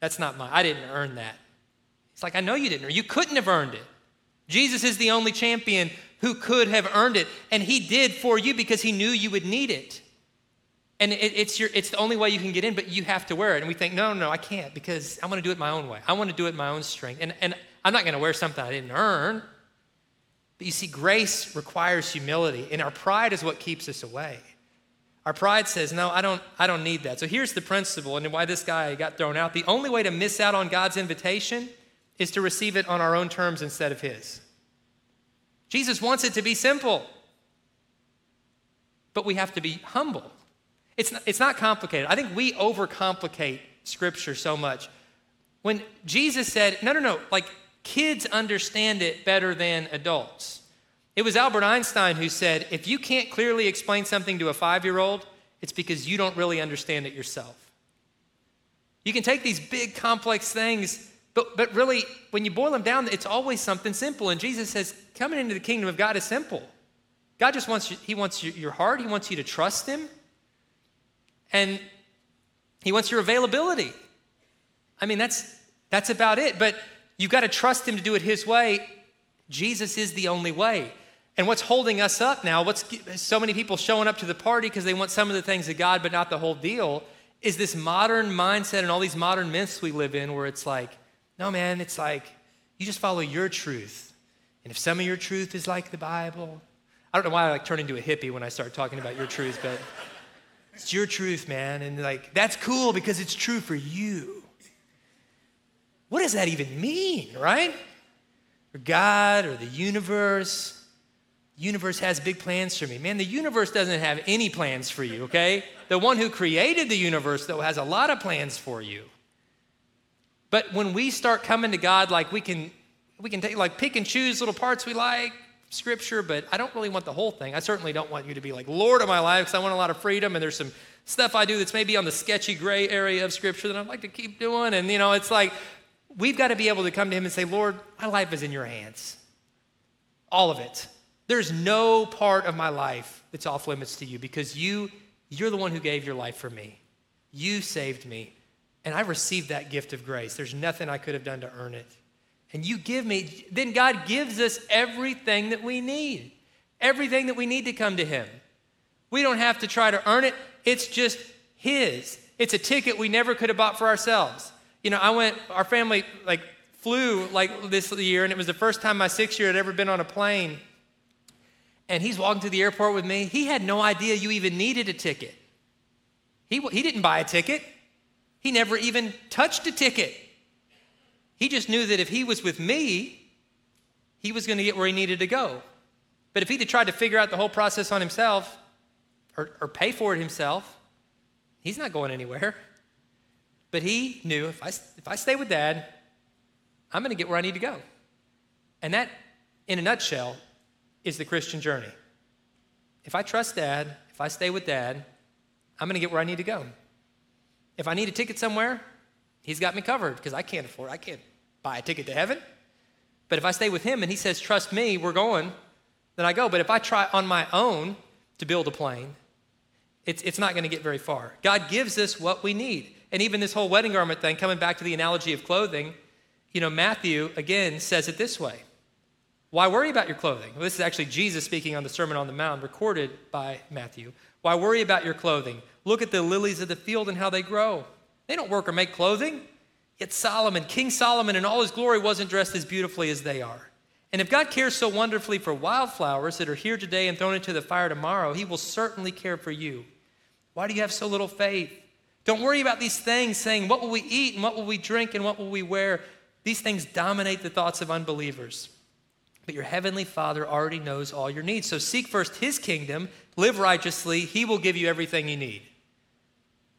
That's 0.01 0.19
not 0.19 0.37
mine. 0.37 0.49
I 0.51 0.63
didn't 0.63 0.89
earn 0.89 1.15
that. 1.15 1.35
It's 2.13 2.23
like, 2.23 2.35
I 2.35 2.41
know 2.41 2.55
you 2.55 2.69
didn't 2.69 2.85
earn 2.85 2.91
You 2.91 3.03
couldn't 3.03 3.37
have 3.37 3.47
earned 3.47 3.75
it. 3.75 3.83
Jesus 4.49 4.83
is 4.83 4.97
the 4.97 5.11
only 5.11 5.31
champion 5.31 5.89
who 6.19 6.35
could 6.35 6.67
have 6.67 6.89
earned 6.93 7.15
it. 7.15 7.27
And 7.51 7.63
he 7.63 7.79
did 7.79 8.11
for 8.11 8.37
you 8.37 8.53
because 8.53 8.81
he 8.81 8.91
knew 8.91 9.09
you 9.09 9.29
would 9.29 9.45
need 9.45 9.71
it. 9.71 10.01
And 10.99 11.13
it, 11.13 11.33
it's, 11.35 11.59
your, 11.59 11.69
it's 11.73 11.89
the 11.89 11.97
only 11.97 12.17
way 12.17 12.29
you 12.29 12.39
can 12.39 12.51
get 12.51 12.63
in, 12.63 12.75
but 12.75 12.89
you 12.89 13.03
have 13.03 13.25
to 13.27 13.35
wear 13.35 13.55
it. 13.55 13.59
And 13.59 13.67
we 13.67 13.73
think, 13.73 13.93
no, 13.93 14.13
no, 14.13 14.19
no, 14.19 14.29
I 14.29 14.37
can't 14.37 14.73
because 14.73 15.19
I 15.23 15.27
want 15.27 15.37
to 15.37 15.41
do 15.41 15.51
it 15.51 15.57
my 15.57 15.69
own 15.69 15.87
way. 15.87 15.99
I 16.07 16.13
want 16.13 16.29
to 16.29 16.35
do 16.35 16.47
it 16.47 16.53
my 16.53 16.69
own 16.69 16.83
strength. 16.83 17.19
And, 17.21 17.33
and 17.41 17.55
I'm 17.85 17.93
not 17.93 18.03
going 18.03 18.13
to 18.13 18.19
wear 18.19 18.33
something 18.33 18.63
I 18.63 18.71
didn't 18.71 18.91
earn. 18.91 19.41
But 20.57 20.65
you 20.65 20.71
see, 20.71 20.85
grace 20.85 21.55
requires 21.55 22.11
humility, 22.11 22.67
and 22.71 22.83
our 22.83 22.91
pride 22.91 23.33
is 23.33 23.43
what 23.43 23.59
keeps 23.59 23.89
us 23.89 24.03
away. 24.03 24.37
Our 25.25 25.33
pride 25.33 25.67
says, 25.67 25.93
no, 25.93 26.09
I 26.09 26.21
don't, 26.21 26.41
I 26.57 26.65
don't 26.65 26.83
need 26.83 27.03
that. 27.03 27.19
So 27.19 27.27
here's 27.27 27.53
the 27.53 27.61
principle 27.61 28.17
and 28.17 28.31
why 28.31 28.45
this 28.45 28.63
guy 28.63 28.95
got 28.95 29.17
thrown 29.17 29.37
out. 29.37 29.53
The 29.53 29.63
only 29.65 29.89
way 29.89 30.01
to 30.03 30.11
miss 30.11 30.39
out 30.39 30.55
on 30.55 30.67
God's 30.67 30.97
invitation 30.97 31.69
is 32.17 32.31
to 32.31 32.41
receive 32.41 32.75
it 32.75 32.87
on 32.87 33.01
our 33.01 33.15
own 33.15 33.29
terms 33.29 33.61
instead 33.61 33.91
of 33.91 34.01
his. 34.01 34.41
Jesus 35.69 36.01
wants 36.01 36.23
it 36.23 36.33
to 36.33 36.41
be 36.41 36.55
simple, 36.55 37.05
but 39.13 39.25
we 39.25 39.35
have 39.35 39.53
to 39.53 39.61
be 39.61 39.79
humble. 39.83 40.31
It's 40.97 41.11
not, 41.11 41.21
it's 41.25 41.39
not 41.39 41.55
complicated. 41.55 42.07
I 42.07 42.15
think 42.15 42.35
we 42.35 42.53
overcomplicate 42.53 43.59
Scripture 43.83 44.35
so 44.35 44.57
much. 44.57 44.89
When 45.61 45.81
Jesus 46.05 46.51
said, 46.51 46.77
no, 46.81 46.93
no, 46.93 46.99
no, 46.99 47.19
like 47.31 47.45
kids 47.83 48.25
understand 48.25 49.01
it 49.01 49.23
better 49.23 49.53
than 49.53 49.87
adults. 49.91 50.60
It 51.15 51.23
was 51.23 51.35
Albert 51.35 51.63
Einstein 51.63 52.15
who 52.15 52.29
said, 52.29 52.67
if 52.71 52.87
you 52.87 52.97
can't 52.97 53.29
clearly 53.29 53.67
explain 53.67 54.05
something 54.05 54.39
to 54.39 54.49
a 54.49 54.53
five 54.53 54.85
year 54.85 54.97
old, 54.97 55.25
it's 55.61 55.73
because 55.73 56.07
you 56.07 56.17
don't 56.17 56.35
really 56.37 56.61
understand 56.61 57.05
it 57.05 57.13
yourself. 57.13 57.71
You 59.03 59.13
can 59.13 59.23
take 59.23 59.43
these 59.43 59.59
big, 59.59 59.95
complex 59.95 60.51
things, 60.53 61.11
but, 61.33 61.57
but 61.57 61.73
really, 61.73 62.03
when 62.31 62.45
you 62.45 62.51
boil 62.51 62.71
them 62.71 62.83
down, 62.83 63.07
it's 63.07 63.25
always 63.25 63.61
something 63.61 63.93
simple. 63.93 64.29
And 64.29 64.39
Jesus 64.39 64.69
says, 64.69 64.93
coming 65.15 65.39
into 65.39 65.53
the 65.53 65.59
kingdom 65.59 65.87
of 65.89 65.97
God 65.97 66.15
is 66.15 66.23
simple. 66.23 66.61
God 67.39 67.53
just 67.53 67.67
wants 67.67 67.89
you, 67.89 67.97
He 68.05 68.15
wants 68.15 68.43
your 68.43 68.71
heart, 68.71 68.99
He 68.99 69.07
wants 69.07 69.31
you 69.31 69.37
to 69.37 69.43
trust 69.43 69.87
Him, 69.87 70.07
and 71.51 71.79
He 72.83 72.91
wants 72.91 73.09
your 73.09 73.19
availability. 73.19 73.91
I 74.99 75.05
mean, 75.05 75.17
that's, 75.17 75.55
that's 75.89 76.09
about 76.09 76.37
it. 76.37 76.59
But 76.59 76.75
you've 77.17 77.31
got 77.31 77.41
to 77.41 77.47
trust 77.47 77.87
Him 77.87 77.97
to 77.97 78.03
do 78.03 78.13
it 78.15 78.21
His 78.21 78.45
way. 78.45 78.87
Jesus 79.49 79.97
is 79.97 80.13
the 80.13 80.27
only 80.27 80.51
way. 80.51 80.91
And 81.41 81.47
what's 81.47 81.63
holding 81.63 82.01
us 82.01 82.21
up 82.21 82.43
now, 82.43 82.61
what's 82.61 82.85
so 83.19 83.39
many 83.39 83.55
people 83.55 83.75
showing 83.75 84.07
up 84.07 84.19
to 84.19 84.27
the 84.27 84.35
party 84.35 84.69
because 84.69 84.83
they 84.83 84.93
want 84.93 85.09
some 85.09 85.27
of 85.27 85.33
the 85.33 85.41
things 85.41 85.67
of 85.69 85.75
God, 85.75 86.03
but 86.03 86.11
not 86.11 86.29
the 86.29 86.37
whole 86.37 86.53
deal, 86.53 87.01
is 87.41 87.57
this 87.57 87.75
modern 87.75 88.27
mindset 88.27 88.83
and 88.83 88.91
all 88.91 88.99
these 88.99 89.15
modern 89.15 89.51
myths 89.51 89.81
we 89.81 89.91
live 89.91 90.13
in 90.13 90.35
where 90.35 90.45
it's 90.45 90.67
like, 90.67 90.91
no, 91.39 91.49
man, 91.49 91.81
it's 91.81 91.97
like 91.97 92.25
you 92.77 92.85
just 92.85 92.99
follow 92.99 93.21
your 93.21 93.49
truth. 93.49 94.13
And 94.63 94.69
if 94.69 94.77
some 94.77 94.99
of 94.99 95.05
your 95.07 95.17
truth 95.17 95.55
is 95.55 95.67
like 95.67 95.89
the 95.89 95.97
Bible, 95.97 96.61
I 97.11 97.17
don't 97.17 97.23
know 97.23 97.33
why 97.33 97.47
I 97.47 97.49
like 97.49 97.65
turn 97.65 97.79
into 97.79 97.97
a 97.97 98.01
hippie 98.01 98.29
when 98.29 98.43
I 98.43 98.49
start 98.49 98.75
talking 98.75 98.99
about 98.99 99.15
your 99.17 99.25
truth, 99.25 99.57
but 99.63 99.79
it's 100.75 100.93
your 100.93 101.07
truth, 101.07 101.47
man. 101.47 101.81
And 101.81 101.99
like, 102.03 102.35
that's 102.35 102.55
cool 102.55 102.93
because 102.93 103.19
it's 103.19 103.33
true 103.33 103.61
for 103.61 103.73
you. 103.73 104.43
What 106.09 106.21
does 106.21 106.33
that 106.33 106.49
even 106.49 106.79
mean, 106.79 107.35
right? 107.35 107.73
Or 108.75 108.79
God 108.79 109.45
or 109.45 109.57
the 109.57 109.65
universe 109.65 110.77
universe 111.61 111.99
has 111.99 112.19
big 112.19 112.39
plans 112.39 112.77
for 112.77 112.87
me. 112.87 112.97
Man, 112.97 113.17
the 113.17 113.25
universe 113.25 113.71
doesn't 113.71 113.99
have 113.99 114.19
any 114.25 114.49
plans 114.49 114.89
for 114.89 115.03
you, 115.03 115.25
okay? 115.25 115.63
The 115.89 115.99
one 115.99 116.17
who 116.17 116.29
created 116.29 116.89
the 116.89 116.97
universe, 116.97 117.45
though, 117.45 117.61
has 117.61 117.77
a 117.77 117.83
lot 117.83 118.09
of 118.09 118.19
plans 118.19 118.57
for 118.57 118.81
you. 118.81 119.03
But 120.49 120.73
when 120.73 120.93
we 120.93 121.11
start 121.11 121.43
coming 121.43 121.71
to 121.71 121.77
God, 121.77 122.09
like 122.09 122.31
we 122.31 122.41
can, 122.41 122.71
we 123.19 123.29
can 123.29 123.41
take, 123.41 123.55
like 123.57 123.77
pick 123.77 123.95
and 123.95 124.05
choose 124.05 124.41
little 124.41 124.55
parts 124.55 124.85
we 124.85 124.93
like, 124.93 125.33
scripture, 125.69 126.23
but 126.23 126.45
I 126.51 126.57
don't 126.57 126.73
really 126.73 126.89
want 126.89 127.05
the 127.05 127.13
whole 127.13 127.31
thing. 127.31 127.53
I 127.53 127.59
certainly 127.59 127.93
don't 127.93 128.09
want 128.09 128.25
you 128.25 128.33
to 128.33 128.41
be 128.41 128.51
like 128.51 128.67
Lord 128.67 129.01
of 129.01 129.07
my 129.07 129.19
life 129.19 129.45
because 129.45 129.55
I 129.55 129.59
want 129.59 129.73
a 129.73 129.77
lot 129.77 129.89
of 129.89 129.97
freedom 129.97 130.35
and 130.35 130.41
there's 130.41 130.57
some 130.57 130.71
stuff 131.05 131.35
I 131.35 131.45
do 131.45 131.57
that's 131.59 131.73
maybe 131.73 131.95
on 131.95 132.05
the 132.05 132.11
sketchy 132.11 132.55
gray 132.55 132.89
area 132.89 133.23
of 133.23 133.31
scripture 133.33 133.67
that 133.67 133.77
I'd 133.77 133.87
like 133.87 134.01
to 134.01 134.07
keep 134.07 134.39
doing. 134.39 134.73
And, 134.73 134.89
you 134.89 134.97
know, 134.97 135.11
it's 135.13 135.29
like 135.29 135.53
we've 136.17 136.37
got 136.37 136.49
to 136.49 136.55
be 136.55 136.69
able 136.69 136.83
to 136.83 136.91
come 136.91 137.11
to 137.11 137.15
Him 137.15 137.23
and 137.23 137.31
say, 137.31 137.45
Lord, 137.45 137.75
my 138.01 138.07
life 138.07 138.33
is 138.33 138.41
in 138.41 138.51
your 138.51 138.65
hands. 138.65 139.15
All 140.31 140.49
of 140.49 140.59
it. 140.59 140.87
There's 141.31 141.49
no 141.49 142.05
part 142.05 142.45
of 142.45 142.57
my 142.57 142.67
life 142.67 143.23
that's 143.31 143.45
off 143.45 143.65
limits 143.65 143.95
to 143.99 144.05
you 144.05 144.19
because 144.19 144.57
you, 144.57 144.91
you're 145.29 145.49
the 145.49 145.55
one 145.55 145.71
who 145.71 145.79
gave 145.79 146.03
your 146.03 146.13
life 146.13 146.35
for 146.35 146.49
me. 146.49 146.77
You 147.31 147.61
saved 147.61 148.05
me. 148.05 148.33
And 148.83 148.93
I 148.93 148.99
received 148.99 149.47
that 149.47 149.69
gift 149.69 149.93
of 149.93 150.05
grace. 150.05 150.35
There's 150.35 150.53
nothing 150.53 150.89
I 150.89 150.97
could 150.97 151.13
have 151.13 151.23
done 151.23 151.39
to 151.39 151.51
earn 151.57 151.73
it. 151.73 151.89
And 152.51 152.65
you 152.65 152.77
give 152.77 153.05
me, 153.05 153.45
then 153.49 153.71
God 153.71 154.07
gives 154.07 154.41
us 154.41 154.59
everything 154.69 155.51
that 155.51 155.63
we 155.63 155.79
need, 155.79 156.33
everything 156.81 157.27
that 157.27 157.37
we 157.37 157.45
need 157.45 157.63
to 157.63 157.71
come 157.71 157.95
to 157.95 158.03
Him. 158.03 158.27
We 159.09 159.23
don't 159.23 159.37
have 159.37 159.59
to 159.59 159.67
try 159.67 159.89
to 159.89 160.05
earn 160.09 160.25
it, 160.25 160.33
it's 160.65 160.87
just 160.87 161.17
His. 161.55 162.19
It's 162.39 162.53
a 162.53 162.57
ticket 162.57 162.97
we 162.97 163.07
never 163.07 163.35
could 163.35 163.47
have 163.47 163.57
bought 163.57 163.77
for 163.77 163.87
ourselves. 163.87 164.51
You 164.83 164.89
know, 164.89 164.97
I 164.97 165.11
went, 165.11 165.37
our 165.49 165.63
family 165.63 166.03
like 166.25 166.41
flew 166.81 167.25
like 167.27 167.69
this 167.69 167.89
year, 167.93 168.25
and 168.25 168.33
it 168.33 168.37
was 168.37 168.47
the 168.47 168.53
first 168.53 168.81
time 168.81 168.97
my 168.97 169.07
six 169.07 169.39
year 169.39 169.47
had 169.47 169.55
ever 169.55 169.71
been 169.71 169.87
on 169.87 170.01
a 170.01 170.03
plane 170.03 170.57
and 171.91 172.01
he's 172.01 172.17
walking 172.17 172.41
to 172.41 172.49
the 172.49 172.61
airport 172.61 172.95
with 172.95 173.03
me. 173.03 173.25
He 173.25 173.47
had 173.47 173.61
no 173.61 173.81
idea 173.81 174.15
you 174.15 174.31
even 174.31 174.57
needed 174.57 174.87
a 174.87 174.93
ticket. 174.93 175.35
He, 176.49 176.61
he 176.71 176.81
didn't 176.81 177.01
buy 177.01 177.19
a 177.19 177.23
ticket, 177.25 177.61
he 178.39 178.51
never 178.51 178.77
even 178.77 179.13
touched 179.29 179.67
a 179.67 179.71
ticket. 179.71 180.15
He 181.35 181.49
just 181.49 181.69
knew 181.69 181.85
that 181.87 181.99
if 181.99 182.07
he 182.07 182.23
was 182.23 182.43
with 182.43 182.59
me, 182.59 183.19
he 184.19 184.31
was 184.31 184.47
going 184.47 184.57
to 184.57 184.63
get 184.63 184.77
where 184.77 184.87
he 184.87 184.93
needed 184.93 185.19
to 185.19 185.27
go. 185.27 185.61
But 186.33 186.43
if 186.43 186.49
he'd 186.49 186.63
tried 186.69 186.87
to 186.87 186.93
figure 186.93 187.17
out 187.17 187.29
the 187.29 187.35
whole 187.35 187.49
process 187.49 187.91
on 187.91 187.99
himself 187.99 188.57
or, 189.35 189.51
or 189.59 189.67
pay 189.67 189.91
for 189.91 190.13
it 190.15 190.19
himself, 190.19 190.77
he's 191.59 191.77
not 191.77 191.91
going 191.91 192.11
anywhere. 192.11 192.55
But 193.71 193.83
he 193.83 194.21
knew 194.23 194.47
if 194.47 194.63
I, 194.63 194.67
if 194.69 195.07
I 195.07 195.15
stay 195.15 195.35
with 195.35 195.49
dad, 195.49 195.85
I'm 196.93 197.01
going 197.01 197.09
to 197.09 197.15
get 197.15 197.27
where 197.27 197.37
I 197.37 197.41
need 197.41 197.55
to 197.55 197.59
go. 197.59 197.75
And 198.81 198.93
that, 198.93 199.09
in 199.67 199.79
a 199.79 199.81
nutshell, 199.81 200.37
is 201.03 201.17
the 201.17 201.25
Christian 201.25 201.61
journey. 201.61 201.91
If 203.03 203.15
I 203.15 203.21
trust 203.21 203.55
dad, 203.55 203.95
if 204.11 204.21
I 204.21 204.27
stay 204.27 204.49
with 204.49 204.65
dad, 204.65 205.05
I'm 205.79 205.87
going 205.87 205.95
to 205.95 205.99
get 205.99 206.11
where 206.11 206.21
I 206.21 206.23
need 206.23 206.37
to 206.37 206.43
go. 206.43 206.65
If 207.77 207.87
I 207.87 207.93
need 207.93 208.09
a 208.09 208.11
ticket 208.11 208.37
somewhere, 208.37 208.81
he's 209.41 209.59
got 209.59 209.75
me 209.75 209.81
covered 209.81 210.17
because 210.17 210.33
I 210.33 210.43
can't 210.43 210.65
afford, 210.65 210.91
I 210.91 210.97
can't 210.97 211.21
buy 211.63 211.79
a 211.79 211.81
ticket 211.81 212.05
to 212.07 212.13
heaven. 212.13 212.37
But 213.29 213.39
if 213.39 213.45
I 213.45 213.51
stay 213.51 213.69
with 213.69 213.83
him 213.83 214.03
and 214.03 214.11
he 214.11 214.17
says, 214.17 214.39
trust 214.39 214.73
me, 214.73 214.97
we're 214.97 215.13
going, 215.13 215.51
then 216.15 216.25
I 216.25 216.33
go. 216.33 216.49
But 216.49 216.59
if 216.59 216.69
I 216.69 216.79
try 216.79 217.07
on 217.13 217.25
my 217.25 217.47
own 217.51 217.95
to 218.37 218.45
build 218.45 218.67
a 218.67 218.71
plane, 218.71 219.15
it's, 220.05 220.21
it's 220.23 220.37
not 220.37 220.53
going 220.53 220.63
to 220.63 220.69
get 220.69 220.81
very 220.81 220.97
far. 220.97 221.33
God 221.41 221.69
gives 221.69 221.97
us 221.97 222.19
what 222.19 222.43
we 222.43 222.53
need. 222.53 222.93
And 223.11 223.21
even 223.21 223.39
this 223.39 223.53
whole 223.53 223.69
wedding 223.69 223.93
garment 223.93 224.19
thing, 224.19 224.35
coming 224.35 224.57
back 224.57 224.77
to 224.79 224.83
the 224.83 224.93
analogy 224.93 225.33
of 225.33 225.43
clothing, 225.43 225.93
you 226.51 226.61
know, 226.61 226.69
Matthew 226.69 227.29
again 227.35 227.79
says 227.79 228.07
it 228.07 228.17
this 228.17 228.39
way 228.39 228.61
why 229.51 229.67
worry 229.67 229.89
about 229.89 230.07
your 230.07 230.17
clothing? 230.17 230.53
Well, 230.55 230.63
this 230.63 230.75
is 230.75 230.79
actually 230.79 231.05
Jesus 231.05 231.43
speaking 231.43 231.75
on 231.75 231.83
the 231.83 231.89
Sermon 231.89 232.15
on 232.15 232.27
the 232.27 232.33
Mount, 232.33 232.63
recorded 232.63 233.11
by 233.31 233.59
Matthew. 233.69 234.13
Why 234.41 234.55
worry 234.55 234.81
about 234.81 235.03
your 235.03 235.13
clothing? 235.13 235.61
Look 235.83 236.01
at 236.01 236.09
the 236.09 236.21
lilies 236.21 236.61
of 236.61 236.69
the 236.69 236.75
field 236.77 237.09
and 237.09 237.17
how 237.17 237.29
they 237.29 237.41
grow. 237.41 237.83
They 238.27 238.37
don't 238.37 238.49
work 238.49 238.69
or 238.69 238.71
make 238.71 238.93
clothing. 238.93 239.41
Yet 239.99 240.13
Solomon, 240.13 240.63
King 240.63 240.89
Solomon, 240.89 241.35
in 241.35 241.43
all 241.43 241.61
his 241.61 241.69
glory, 241.69 241.99
wasn't 241.99 242.29
dressed 242.29 242.55
as 242.55 242.63
beautifully 242.63 243.09
as 243.09 243.23
they 243.23 243.41
are. 243.41 243.69
And 244.13 244.21
if 244.21 244.29
God 244.29 244.51
cares 244.51 244.73
so 244.73 244.87
wonderfully 244.87 245.37
for 245.37 245.53
wildflowers 245.53 246.37
that 246.37 246.49
are 246.49 246.55
here 246.55 246.77
today 246.77 247.09
and 247.09 247.17
thrown 247.17 247.35
into 247.35 247.53
the 247.53 247.61
fire 247.61 247.89
tomorrow, 247.89 248.33
he 248.33 248.45
will 248.45 248.57
certainly 248.57 249.11
care 249.11 249.37
for 249.37 249.51
you. 249.51 249.83
Why 250.53 250.67
do 250.67 250.73
you 250.73 250.81
have 250.81 250.93
so 250.93 251.07
little 251.07 251.27
faith? 251.27 251.71
Don't 252.23 252.41
worry 252.41 252.61
about 252.61 252.79
these 252.79 252.99
things, 252.99 253.37
saying, 253.37 253.67
What 253.67 253.81
will 253.81 253.89
we 253.89 254.01
eat 254.01 254.35
and 254.35 254.43
what 254.43 254.55
will 254.55 254.65
we 254.65 254.77
drink 254.77 255.13
and 255.13 255.25
what 255.25 255.37
will 255.37 255.49
we 255.49 255.61
wear? 255.61 256.01
These 256.43 256.61
things 256.61 256.85
dominate 256.85 257.43
the 257.43 257.49
thoughts 257.49 257.81
of 257.81 257.91
unbelievers. 257.91 258.69
But 259.45 259.55
your 259.55 259.63
heavenly 259.63 260.03
Father 260.03 260.47
already 260.47 260.79
knows 260.79 261.11
all 261.11 261.29
your 261.29 261.43
needs. 261.43 261.67
So 261.67 261.77
seek 261.77 262.07
first 262.07 262.35
his 262.37 262.59
kingdom, 262.59 263.09
live 263.35 263.59
righteously, 263.59 264.21
he 264.21 264.45
will 264.45 264.59
give 264.59 264.77
you 264.77 264.87
everything 264.87 265.27
you 265.27 265.37
need. 265.37 265.63